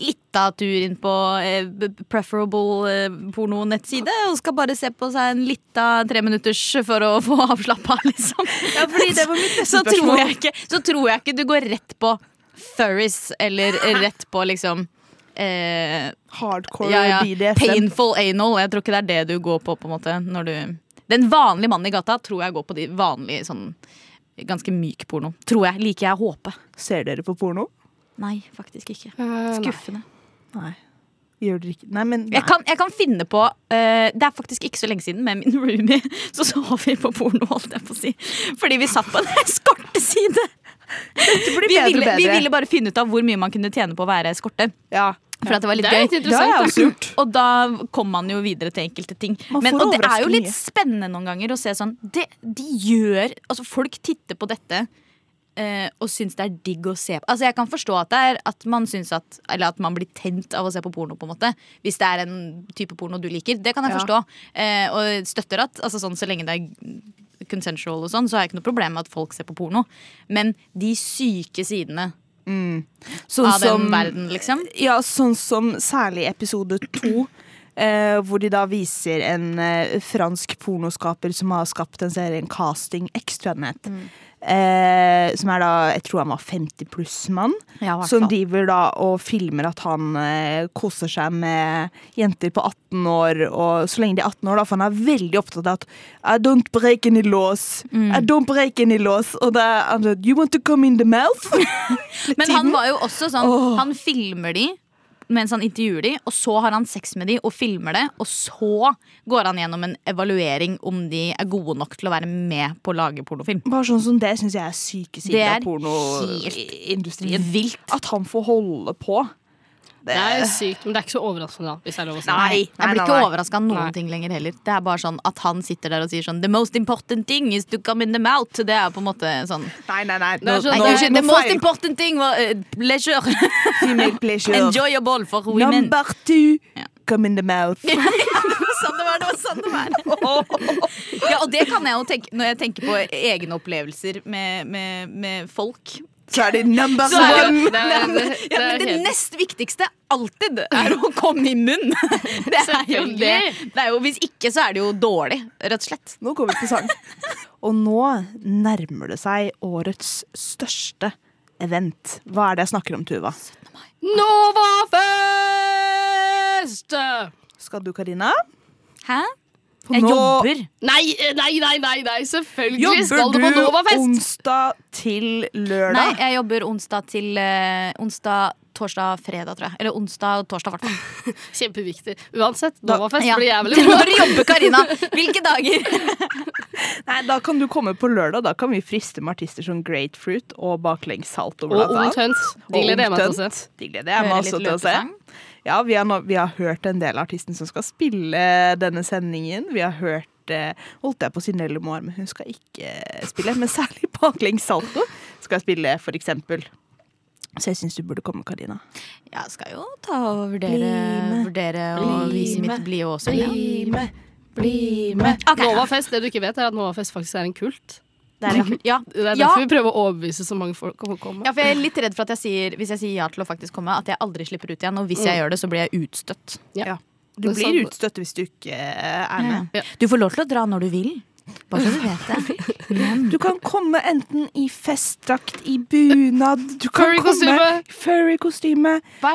litt 0.00 0.36
av 0.36 0.54
tur 0.56 0.72
inn 0.72 0.94
på 0.96 1.12
eh, 1.44 1.68
preferable 2.08 2.88
eh, 2.88 3.16
pornonettside 3.34 4.14
og 4.30 4.38
skal 4.38 4.54
bare 4.56 4.76
se 4.78 4.88
på 4.88 5.10
seg 5.12 5.34
en 5.34 5.42
lita 5.44 5.86
treminutters 6.08 6.62
for 6.86 7.04
å 7.04 7.12
få 7.24 7.36
avslappa, 7.52 7.98
liksom. 8.08 8.48
Ja, 8.76 8.86
så, 9.72 9.82
tror 9.84 10.16
jeg 10.22 10.38
ikke, 10.38 10.54
så 10.64 10.80
tror 10.80 11.10
jeg 11.10 11.22
ikke 11.22 11.36
du 11.36 11.44
går 11.48 11.68
rett 11.74 11.96
på 12.00 12.16
furries 12.76 13.32
eller 13.42 13.76
rett 14.00 14.24
på 14.30 14.44
liksom 14.48 14.86
eh, 15.34 16.08
Hardcore 16.38 16.92
ja, 16.92 17.04
ja, 17.08 17.20
BDSM. 17.24 17.60
Painful 17.60 18.14
anal. 18.16 18.58
Jeg 18.62 18.72
tror 18.72 18.84
ikke 18.84 18.94
det 18.94 19.02
er 19.02 19.10
det 19.10 19.34
du 19.34 19.42
går 19.44 19.60
på. 19.64 19.76
på 19.76 19.88
en 19.88 19.96
måte 19.96 20.16
når 20.24 20.48
du 20.48 20.54
Den 21.12 21.28
vanlige 21.28 21.68
mannen 21.68 21.90
i 21.90 21.92
gata 21.92 22.18
tror 22.18 22.44
jeg 22.44 22.56
går 22.56 22.64
på 22.68 22.76
de 22.78 22.88
vanlige 22.96 23.44
sånn 23.48 23.72
ganske 24.48 24.72
myk 24.72 25.04
porno. 25.08 25.34
Tror 25.44 25.66
jeg. 25.68 25.82
Liker 25.82 26.08
jeg 26.08 26.16
å 26.16 26.30
håpe. 26.30 26.54
Ser 26.76 27.04
dere 27.04 27.24
på 27.26 27.36
porno? 27.36 27.68
Nei, 28.22 28.38
faktisk 28.56 28.94
ikke. 28.94 29.12
Skuffende. 29.58 30.02
Nei. 30.56 30.72
Gjør 31.42 31.58
dere 31.62 31.74
ikke 31.74 31.88
Nei, 31.90 32.04
men 32.06 32.26
Jeg 32.30 32.44
kan, 32.46 32.62
jeg 32.68 32.78
kan 32.78 32.92
finne 32.94 33.24
på 33.26 33.40
uh, 33.42 34.08
Det 34.14 34.26
er 34.28 34.34
faktisk 34.36 34.68
ikke 34.68 34.78
så 34.78 34.86
lenge 34.90 35.02
siden 35.02 35.24
med 35.26 35.40
min 35.40 35.56
roomie 35.56 35.98
så 36.36 36.46
så 36.46 36.62
vi 36.84 36.94
på 37.00 37.10
porno, 37.16 37.48
holdt 37.50 37.74
jeg 37.74 37.82
på 37.88 37.96
å 37.96 37.98
si. 37.98 38.12
Fordi 38.60 38.78
vi 38.78 38.88
satt 38.90 39.10
på 39.10 39.18
en 39.18 39.32
eskorteside. 39.42 40.46
blir 41.56 41.72
Vi 41.72 42.04
vi 42.20 42.30
ville 42.30 42.52
bare 42.52 42.68
finne 42.70 42.92
ut 42.92 43.02
av 43.02 43.10
hvor 43.10 43.26
mye 43.26 43.40
man 43.40 43.50
kunne 43.54 43.72
tjene 43.74 43.96
på 43.98 44.06
å 44.06 44.10
være 44.12 44.34
eskorte. 44.36 44.70
Ja. 44.92 45.12
For 45.42 45.56
at 45.56 45.64
det 45.64 45.70
var 45.70 45.78
litt 45.78 45.88
Det 45.88 45.90
er 45.90 45.98
gøy. 45.98 46.06
litt 46.06 46.16
interessant, 46.20 46.76
gjort. 46.78 47.06
Og 47.18 47.30
da 47.34 47.46
kom 47.90 48.12
man 48.14 48.28
jo 48.30 48.38
videre 48.44 48.70
til 48.74 48.86
enkelte 48.86 49.16
ting. 49.18 49.34
Men, 49.56 49.80
og 49.82 49.96
det 49.96 50.02
er 50.06 50.22
jo 50.22 50.30
litt 50.30 50.50
spennende 50.54 51.10
noen 51.10 51.32
ganger 51.32 51.56
å 51.56 51.58
se 51.58 51.74
sånn 51.74 51.96
det, 52.02 52.28
De 52.42 52.66
gjør 52.86 53.34
Altså, 53.48 53.66
folk 53.66 53.98
titter 53.98 54.38
på 54.38 54.46
dette 54.50 54.84
eh, 55.56 55.90
og 56.00 56.08
syns 56.08 56.34
det 56.36 56.44
er 56.46 56.58
digg 56.64 56.86
å 56.86 56.96
se 56.96 57.18
på. 57.20 57.24
Altså, 57.28 57.44
jeg 57.44 57.54
kan 57.56 57.66
forstå 57.68 57.96
at 58.00 58.10
det 58.10 58.18
er 58.18 58.38
at 58.46 58.64
man 58.66 58.86
synes 58.86 59.12
at 59.12 59.40
Eller 59.48 59.66
at 59.68 59.78
man 59.78 59.94
blir 59.94 60.06
tent 60.14 60.54
av 60.54 60.66
å 60.66 60.72
se 60.72 60.80
på 60.80 60.92
porno, 60.92 61.14
på 61.16 61.26
en 61.28 61.34
måte. 61.34 61.54
Hvis 61.84 61.98
det 61.98 62.06
er 62.08 62.24
en 62.26 62.66
type 62.74 62.94
porno 62.96 63.18
du 63.20 63.28
liker. 63.28 63.58
Det 63.62 63.74
kan 63.74 63.84
jeg 63.84 63.92
Ja. 63.92 63.98
forstå. 63.98 64.24
Eh, 64.54 64.88
og 64.92 65.26
støtter 65.26 65.60
at 65.64 65.74
altså, 65.82 65.98
sånn, 66.00 66.16
så 66.16 66.26
lenge 66.26 66.46
det 66.46 66.56
er 66.60 67.46
consensual 67.50 68.04
og 68.04 68.10
sånn, 68.10 68.28
så 68.28 68.36
har 68.36 68.42
jeg 68.46 68.52
ikke 68.52 68.60
noe 68.60 68.70
problem 68.70 68.92
med 68.94 69.00
at 69.06 69.12
folk 69.12 69.32
ser 69.34 69.44
på 69.44 69.54
porno. 69.54 69.84
Men 70.28 70.54
de 70.78 70.94
syke 70.94 71.64
sidene 71.66 72.12
Sånn 72.46 73.46
av 73.46 73.60
den 73.60 73.68
som- 73.68 73.90
verden, 73.90 74.28
liksom. 74.30 74.58
Ja, 74.74 74.98
sånn 74.98 75.36
som 75.36 75.72
særlig 75.74 76.28
episode 76.28 76.78
to. 76.92 77.28
Eh, 77.74 78.18
hvor 78.28 78.42
de 78.42 78.50
da 78.52 78.66
viser 78.68 79.22
en 79.24 79.54
eh, 79.62 79.96
fransk 80.04 80.58
pornoskaper 80.60 81.32
som 81.32 81.54
har 81.56 81.64
skapt 81.70 82.04
en 82.04 82.12
serie, 82.12 82.42
en 82.42 82.50
Casting 82.50 83.08
X, 83.16 83.38
tror 83.40 83.54
jeg 83.54 83.60
den 83.62 83.70
het. 83.70 83.88
Mm. 83.88 84.04
Eh, 84.42 85.28
som 85.38 85.52
er 85.54 85.62
da, 85.62 85.70
jeg 85.94 86.02
tror 86.08 86.20
han 86.24 86.32
var 86.32 86.42
50 86.42 86.88
pluss-mann. 86.90 87.54
Ja, 87.78 87.94
som 88.10 88.26
driver 88.30 88.66
da 88.66 88.80
og 89.00 89.20
filmer 89.22 89.68
at 89.70 89.84
han 89.86 90.16
eh, 90.18 90.66
koser 90.74 91.10
seg 91.10 91.36
med 91.36 91.94
jenter 92.18 92.50
på 92.50 92.64
18 92.66 93.06
år. 93.12 93.44
Og 93.48 93.88
så 93.90 94.02
lenge 94.02 94.18
de 94.18 94.24
er 94.24 94.32
18 94.32 94.50
år, 94.50 94.58
da, 94.58 94.66
for 94.66 94.76
han 94.76 94.86
er 94.88 95.00
veldig 95.12 95.40
opptatt 95.40 95.70
av 95.70 95.78
at 95.78 95.86
I 96.34 96.36
don't 96.42 96.68
break 96.74 97.06
any 97.06 97.22
laws. 97.22 97.86
Mm. 97.94 98.10
I 98.10 98.20
don't 98.20 98.50
break 98.50 98.82
any 98.82 98.98
laws. 98.98 99.36
Og 99.40 99.54
det 99.54 99.62
er 99.62 99.86
han 99.92 100.08
sånn, 100.08 100.26
You 100.26 100.36
want 100.38 100.52
to 100.56 100.60
come 100.60 100.84
in 100.90 100.98
the 100.98 101.06
mouth? 101.06 101.48
Men 102.38 102.50
han 102.50 102.74
var 102.74 102.90
jo 102.90 102.98
også 103.06 103.30
sånn 103.32 103.48
oh. 103.48 103.72
Han 103.78 103.94
filmer 103.96 104.52
de 104.56 104.72
mens 105.34 105.52
han 105.54 105.64
intervjuer 105.64 106.06
de, 106.06 106.12
og 106.22 106.34
så 106.36 106.56
har 106.64 106.74
han 106.76 106.86
sex 106.88 107.16
med 107.20 107.30
de 107.32 107.38
og 107.42 107.52
filmer 107.54 107.96
det. 107.96 108.04
Og 108.22 108.28
så 108.28 108.92
går 109.28 109.50
han 109.50 109.60
gjennom 109.62 109.86
en 109.88 109.96
evaluering 110.08 110.78
om 110.88 111.04
de 111.12 111.28
er 111.32 111.50
gode 111.50 111.76
nok 111.80 111.96
til 111.98 112.10
å 112.10 112.14
være 112.14 112.28
med 112.30 112.78
på 112.82 112.92
å 112.92 112.98
lage 112.98 113.24
pornofilm. 113.26 113.64
Bare 113.66 113.88
sånn 113.88 114.02
som 114.04 114.18
det 114.22 114.34
syns 114.40 114.56
jeg 114.58 114.64
er 114.64 114.76
syke 114.76 115.22
sider 115.22 115.44
er 115.44 115.54
av 115.58 115.66
pornoindustrien. 115.66 117.48
Vilt. 117.52 117.80
At 117.94 118.10
han 118.12 118.26
får 118.28 118.46
holde 118.50 118.96
på. 119.00 119.22
Det 120.06 120.14
er 120.18 120.44
sykt, 120.50 120.84
men 120.84 120.94
det 120.94 120.98
er 121.00 121.04
ikke 121.06 121.14
så 121.14 121.20
overraskende, 121.22 121.68
da, 121.70 121.74
hvis 121.86 121.96
det 121.98 122.02
er 122.02 122.08
lov 122.10 122.16
å 122.18 122.22
si. 122.24 122.30
Nei. 122.32 122.56
Jeg 122.66 122.88
blir 122.92 123.02
ikke 123.04 123.16
nei. 123.18 123.26
overraska 123.28 123.56
av 123.60 123.62
noen 123.68 123.78
Nei. 123.84 123.92
ting 123.94 124.08
lenger 124.10 124.30
heller. 124.34 124.52
Det 124.66 124.72
er 124.74 124.80
bare 124.88 124.98
sånn 124.98 125.18
at 125.28 125.38
han 125.44 125.62
sitter 125.62 125.94
der 125.94 126.02
og 126.06 126.10
sier 126.10 126.22
sånn 126.26 126.40
The 126.42 126.48
most 126.50 126.74
important 126.76 127.26
thing 127.30 127.52
is 127.52 127.64
to 127.66 127.78
come 127.78 128.02
in 128.02 128.12
the 128.12 128.18
mouth. 128.22 128.50
Det 128.58 128.74
er 128.74 128.90
på 128.90 128.98
en 128.98 129.06
måte 129.06 129.30
sånn 129.46 129.62
Nei, 129.88 130.02
nei, 130.04 130.18
nei. 130.18 130.32
No, 130.42 130.56
er 130.56 130.60
sånn- 130.66 130.78
Nei, 130.78 130.94
nå 130.96 131.14
The 131.20 131.22
most 131.22 131.42
feil. 131.46 131.54
important 131.54 131.96
thing 131.98 132.18
was 132.18 132.38
uh, 132.38 132.54
pleasure. 132.74 133.20
Pleasure. 134.20 134.54
Enjoyable 134.56 135.24
for 135.26 135.42
women. 135.42 135.70
Number 135.88 136.04
two, 136.24 136.58
Ja. 136.76 136.86
come 137.06 137.26
in 137.26 137.34
the 137.36 137.42
mouth. 137.42 137.78
sånn 138.82 138.96
det 138.98 139.04
var, 139.06 139.18
det 139.22 139.26
var 139.28 139.36
sånn 139.38 139.60
det 139.62 139.70
var. 139.70 139.88
ja, 141.30 141.36
og 141.42 141.50
det 141.52 141.66
kan 141.70 141.84
jeg 141.86 141.94
jo 141.94 142.04
tenke 142.08 142.32
når 142.34 142.48
jeg 142.52 142.58
tenker 142.62 142.86
på 142.88 142.96
egne 143.14 143.54
opplevelser 143.58 144.22
med, 144.24 144.66
med, 144.66 145.08
med 145.22 145.50
folk. 145.50 146.00
Så 146.32 146.40
er 146.46 146.50
det 146.56 146.62
number 146.68 147.08
Så 147.12 147.18
er 147.20 147.46
one. 147.48 147.70
Det 147.74 147.80
er, 147.82 148.06
det, 148.08 148.24
Ja, 148.50 148.58
men 148.58 148.78
det 148.80 148.88
helt- 148.88 149.02
nest 149.06 149.34
viktigste 149.36 149.84
alltid 150.12 150.58
er 150.64 150.94
å 150.96 151.10
komme 151.16 151.44
i 151.50 151.54
munn. 151.56 151.92
Det 152.52 152.62
er 152.68 152.84
jo 152.88 153.04
det. 153.20 153.34
Det 153.74 153.80
er 153.82 153.88
jo, 153.92 153.98
hvis 154.04 154.18
ikke 154.24 154.50
så 154.52 154.60
er 154.68 154.72
det 154.76 154.80
jo 154.82 154.90
dårlig, 154.96 155.38
rett 155.60 155.76
og 155.80 155.88
slett. 155.90 156.16
Nå 156.24 156.34
kommer 156.38 156.52
vi 156.56 156.60
på 156.66 156.70
sang. 156.72 156.88
Og 157.66 157.72
nå 157.78 158.00
nærmer 158.42 159.06
det 159.12 159.18
seg 159.22 159.50
årets 159.64 160.24
største 160.36 161.12
event. 161.62 162.18
Hva 162.26 162.50
er 162.50 162.54
det 162.58 162.64
jeg 162.66 162.72
snakker 162.74 162.96
om, 162.98 163.04
Tuva? 163.06 163.30
Novafest! 165.62 166.92
Skal 167.62 167.80
du, 167.86 167.92
Karina? 167.94 168.32
Hæ? 169.06 169.20
For 169.82 169.96
Jeg 169.98 170.04
nå 170.04 170.10
jobber. 170.14 170.58
Nei, 170.86 171.02
nei, 171.34 171.52
nei, 171.58 171.76
nei, 171.82 171.96
nei. 172.06 172.18
selvfølgelig 172.30 172.82
Jobber 172.84 173.06
skal 173.08 173.32
du 173.34 173.38
på 173.42 173.50
du 173.50 173.94
onsdag 173.98 174.76
til 174.94 175.24
lørdag? 175.58 175.96
Nei, 175.96 176.10
jeg 176.20 176.36
jobber 176.36 176.66
onsdag 176.68 177.08
til 177.10 177.40
uh, 177.40 177.88
onsdag, 178.04 178.54
torsdag, 178.78 179.18
fredag, 179.26 179.56
tror 179.58 179.66
jeg. 179.66 179.80
Eller 179.82 179.98
onsdag 179.98 180.44
og 180.44 180.48
torsdag, 180.52 180.76
hvert 180.76 180.86
fall. 180.86 181.34
Kjempeviktig. 181.58 182.14
Uansett, 182.38 182.78
Novafest 182.86 183.26
Ja. 183.26 183.34
blir 183.40 183.50
jævlig 183.50 183.82
Når 183.90 184.12
jobber 184.14 184.48
Karina? 184.52 184.84
Hvilke 185.18 185.42
dager? 185.48 185.88
Nei, 187.10 187.20
Da 187.26 187.40
kan 187.42 187.58
du 187.58 187.66
komme 187.66 187.96
på 187.98 188.06
lørdag. 188.12 188.46
Da 188.46 188.54
kan 188.54 188.70
vi 188.70 188.78
friste 188.86 189.18
med 189.20 189.34
artister 189.34 189.66
som 189.66 189.82
Grapefruit 189.82 190.54
og 190.62 190.78
Baklengssalto. 190.86 191.66
Og 191.66 191.74
blant 191.74 191.90
Ungt 191.90 192.22
annet. 192.22 192.22
Hønt. 192.22 192.68
De 192.70 192.84
gleder 192.86 193.08
jeg 193.08 193.16
meg 193.16 193.24
til 193.26 193.34
å 193.34 193.40
se. 193.42 193.66
De 193.82 193.90
gleder 193.96 194.14
jeg 194.14 194.30
meg 194.30 194.38
også 194.44 194.62
til 194.62 194.76
å 194.76 194.78
se. 194.86 194.94
Ja, 195.64 195.82
vi 195.86 195.94
har, 195.94 196.20
vi 196.26 196.34
har 196.34 196.50
hørt 196.58 196.86
en 196.86 196.98
del 196.98 197.18
av 197.18 197.28
artisten 197.28 197.54
som 197.54 197.68
skal 197.70 197.84
spille 197.86 198.42
denne 198.82 199.04
sendingen. 199.06 199.68
Vi 199.70 199.82
har 199.84 199.94
hørt 200.00 200.50
eh, 200.50 200.72
Holdt 201.04 201.22
jeg 201.22 201.34
på 201.34 201.38
å 201.38 201.44
si 201.44 201.54
Nelly 201.54 201.78
Moir, 201.82 202.02
men 202.02 202.16
hun 202.16 202.26
skal 202.30 202.50
ikke 202.50 202.88
eh, 202.98 203.26
spille. 203.30 203.54
Men 203.58 203.70
særlig 203.70 204.10
Baklengssalto 204.18 205.06
skal 205.44 205.62
spille, 205.62 205.94
for 206.02 206.18
eksempel. 206.18 206.66
Så 207.60 207.70
jeg 207.70 207.78
syns 207.82 207.94
du 207.98 208.02
burde 208.08 208.24
komme, 208.24 208.42
Karina. 208.48 208.78
Jeg 209.28 209.54
skal 209.54 209.74
jo 209.74 209.86
ta 210.02 210.18
og 210.32 210.54
vurdere, 210.54 210.92
vurdere 211.44 211.88
og 212.00 212.30
Bli 212.30 212.40
vise 212.40 212.62
mitt 212.64 212.82
blide 212.86 213.10
også. 213.12 213.34
Ja. 213.36 213.50
Bli 213.52 213.90
med, 213.92 214.22
bli 214.56 214.76
med. 215.20 215.44
Ok. 215.46 215.60
Novafest, 215.60 216.10
det 216.10 216.24
du 216.24 216.30
ikke 216.32 216.42
vet, 216.42 216.58
er 216.58 216.72
at 216.72 216.76
Novafest 216.76 217.14
faktisk 217.14 217.38
er 217.38 217.50
en 217.50 217.54
kult. 217.56 218.00
Det 218.42 218.50
er, 218.50 218.72
ja. 218.90 218.98
Det 219.06 219.22
er 219.22 219.30
Ja. 219.32 219.46
derfor 219.46 219.62
vi 219.64 219.70
prøver 219.70 219.88
å 219.92 220.04
overbevise 220.06 220.44
så 220.48 220.58
mange 220.58 220.74
folk 220.78 221.02
om 221.06 221.14
å 221.14 221.18
komme. 221.22 221.46
ja, 221.46 221.52
for 221.54 221.62
jeg 221.62 221.76
er 221.76 221.80
litt 221.80 222.02
redd 222.04 222.16
for 222.18 222.26
at 222.26 222.34
jeg 222.34 222.42
sier, 222.42 222.76
hvis 222.80 222.92
jeg 222.96 223.02
sier 223.06 223.14
ja 223.22 223.28
til 223.32 223.44
å 223.44 223.48
faktisk 223.48 223.72
komme, 223.78 223.94
at 224.02 224.10
jeg 224.12 224.18
aldri 224.20 224.44
slipper 224.48 224.74
ut 224.74 224.78
igjen. 224.82 224.98
Og 225.00 225.08
hvis 225.10 225.24
jeg 225.24 225.38
gjør 225.40 225.54
det, 225.54 225.60
så 225.62 225.70
blir 225.72 225.86
jeg 225.86 226.02
utstøtt. 226.06 226.58
Ja. 226.78 226.98
Du 227.40 227.48
blir 227.54 227.78
utstøtt 227.86 228.18
hvis 228.20 228.34
du 228.36 228.42
ikke 228.44 228.76
er 228.76 229.42
med. 229.46 229.68
Ja. 229.78 229.82
Du 229.98 230.04
får 230.10 230.20
lov 230.20 230.34
til 230.36 230.44
å 230.44 230.48
dra 230.50 230.66
når 230.68 230.84
du 230.84 230.88
vil. 230.92 231.12
Bare 231.72 231.82
så 231.82 231.90
du 231.90 231.98
vet 232.04 232.26
det. 232.28 232.36
Men 232.98 233.22
Du 233.32 233.38
kan 233.40 233.56
komme 233.64 233.98
enten 234.10 234.48
i 234.58 234.66
festdrakt, 234.68 235.62
i 235.64 235.78
bunad 235.78 236.60
Du 236.82 236.88
kan. 236.88 237.16
Vær 237.16 237.22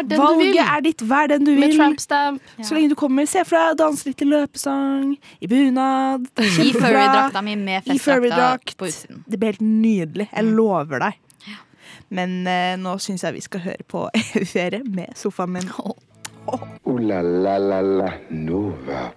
den 0.04 0.10
du 0.10 0.16
vil. 0.16 0.18
Valget 0.18 0.62
er 0.66 0.80
ditt, 0.86 1.02
vær 1.10 1.28
den 1.32 1.46
du 1.46 1.52
Med 1.56 1.68
vil. 1.70 1.78
tramp 1.78 2.00
stamp. 2.00 2.42
Så 2.64 2.76
lenge 2.78 2.90
du 2.90 2.96
kommer, 3.00 3.26
se 3.26 3.44
for 3.48 3.56
deg 3.58 3.74
å 3.76 3.78
danse 3.84 4.06
litt 4.10 4.22
i 4.22 4.26
løpesang, 4.30 5.16
i 5.42 5.48
bunad. 5.48 6.28
I 6.38 6.74
furrydrakta 6.74 7.42
mi 7.44 7.56
med 7.56 7.84
festdrakta 7.88 8.58
på 8.78 8.86
utsiden. 8.92 9.24
Det 9.28 9.40
blir 9.40 9.48
helt 9.56 9.62
nydelig. 9.66 10.30
Jeg 10.34 10.44
lover 10.54 11.00
deg. 11.08 11.14
Men 12.10 12.46
eh, 12.48 12.76
nå 12.80 12.94
syns 13.04 13.24
jeg 13.26 13.34
vi 13.36 13.42
skal 13.44 13.60
høre 13.66 13.84
på 13.88 14.06
EU-ferie 14.22 14.84
med 14.86 15.12
sofaen 15.20 15.52
min. 15.58 15.68
Ooh 15.84 17.00
la 17.04 17.20
la 17.22 17.58
la 17.60 17.82
la 17.82 18.12
Nova. 18.32 19.10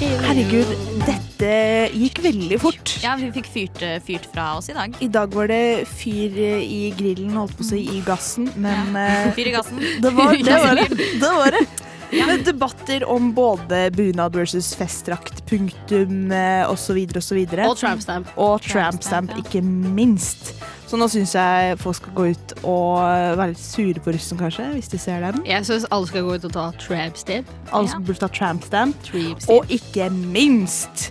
Herregud, 0.00 0.70
dette 1.06 1.50
gikk 1.94 2.18
veldig 2.24 2.58
fort. 2.62 2.94
Ja, 3.04 3.14
vi 3.20 3.28
fikk 3.34 3.48
fyrt, 3.52 3.82
fyrt 4.06 4.26
fra 4.32 4.48
oss 4.58 4.68
i 4.72 4.74
dag. 4.76 4.96
I 5.04 5.08
dag 5.12 5.34
var 5.36 5.50
det 5.52 5.86
fyr 5.90 6.34
eh, 6.34 6.64
i 6.64 6.80
grillen, 6.98 7.30
holdt 7.38 7.54
på 7.58 7.62
å 7.66 7.68
si, 7.68 7.82
i 7.94 8.02
gassen, 8.06 8.48
men 8.58 8.96
ja. 8.98 9.30
Fyr 9.36 9.52
i 9.52 9.54
gassen. 9.54 9.78
det 10.02 10.14
var 10.16 10.34
det. 10.34 10.42
Var 10.64 10.80
det. 10.80 10.88
det, 11.20 11.30
var 11.38 11.54
det. 11.54 11.62
Med 12.12 12.44
debatter 12.46 13.04
om 13.10 13.32
både 13.34 13.90
bunad 13.94 14.36
versus 14.36 14.74
festdrakt, 14.76 15.44
punktum 15.48 16.32
eh, 16.32 16.70
osv. 16.70 17.00
osv. 17.16 17.40
Og 17.68 17.76
trampstamp. 17.78 18.30
Og 18.36 18.62
trampstamp, 18.62 19.34
ikke 19.44 19.62
minst. 19.64 20.54
Så 20.86 20.98
nå 21.00 21.08
syns 21.10 21.34
jeg 21.34 21.78
folk 21.80 21.96
skal 21.98 22.14
gå 22.14 22.26
ut 22.34 22.56
og 22.62 23.00
være 23.38 23.50
litt 23.54 23.62
sure 23.62 24.02
på 24.04 24.14
russen, 24.14 24.38
kanskje, 24.38 24.68
hvis 24.76 24.92
de 24.92 25.00
ser 25.00 25.24
dem. 25.24 25.40
Jeg 25.48 25.66
syns 25.66 25.88
alle 25.90 26.10
skal 26.10 26.26
gå 26.26 26.36
ut 26.36 26.48
og 26.50 26.54
ta 26.54 26.68
trampstamp. 26.78 27.54
Alle 27.74 28.02
burde 28.04 28.20
ta 28.22 28.30
trampstamp. 28.30 29.08
Trampstamp. 29.08 29.50
Og 29.54 29.72
ikke 29.74 30.10
minst 30.12 31.10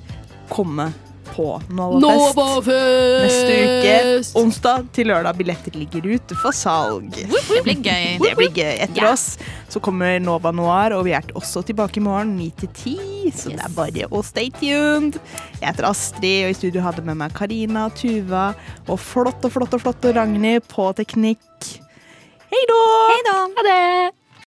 komme 0.54 0.92
på 1.34 1.48
Novafest 1.74 2.38
Novafest! 2.38 3.26
neste 3.26 3.56
uke. 3.66 3.96
Onsdag 4.44 4.88
til 4.96 5.10
lørdag. 5.10 5.36
Billetter 5.40 5.76
ligger 5.78 6.06
ute 6.14 6.38
for 6.40 6.54
salg. 6.56 7.10
Det 7.18 7.62
blir 7.66 7.82
gøy. 7.82 8.20
Det 8.22 8.34
blir 8.38 8.52
gøy. 8.54 8.74
Etter 8.86 9.02
Ja. 9.02 9.12
oss 9.14 9.38
så 9.74 9.82
kommer 9.82 10.20
Nova 10.22 10.52
Noir, 10.54 10.94
og 10.94 11.06
vi 11.06 11.12
er 11.18 11.26
også 11.34 11.64
tilbake 11.66 11.98
i 11.98 12.06
morgen 12.06 12.36
9 12.38 12.50
til 12.62 12.70
10. 12.70 13.32
Så 13.34 13.50
det 13.50 13.64
er 13.66 13.74
bare 13.74 14.08
å 14.14 14.22
stay 14.24 14.50
tuned. 14.54 15.18
Jeg 15.60 15.68
heter 15.72 15.90
Astrid, 15.90 16.46
og 16.46 16.52
i 16.54 16.58
studio 16.62 16.82
hadde 16.86 17.02
med 17.06 17.18
meg 17.18 17.34
Karina, 17.34 17.88
Tuva 17.98 18.54
og 18.88 19.00
flott 19.00 19.44
og 19.46 19.52
flott 19.56 19.74
og 19.74 19.82
flott 19.82 20.06
og 20.06 20.16
Ragnhild 20.16 20.68
på 20.70 20.92
teknikk. 20.98 21.72
Hei 22.54 22.66
da. 22.70 22.82
Ha 23.58 23.64
det! 23.66 24.23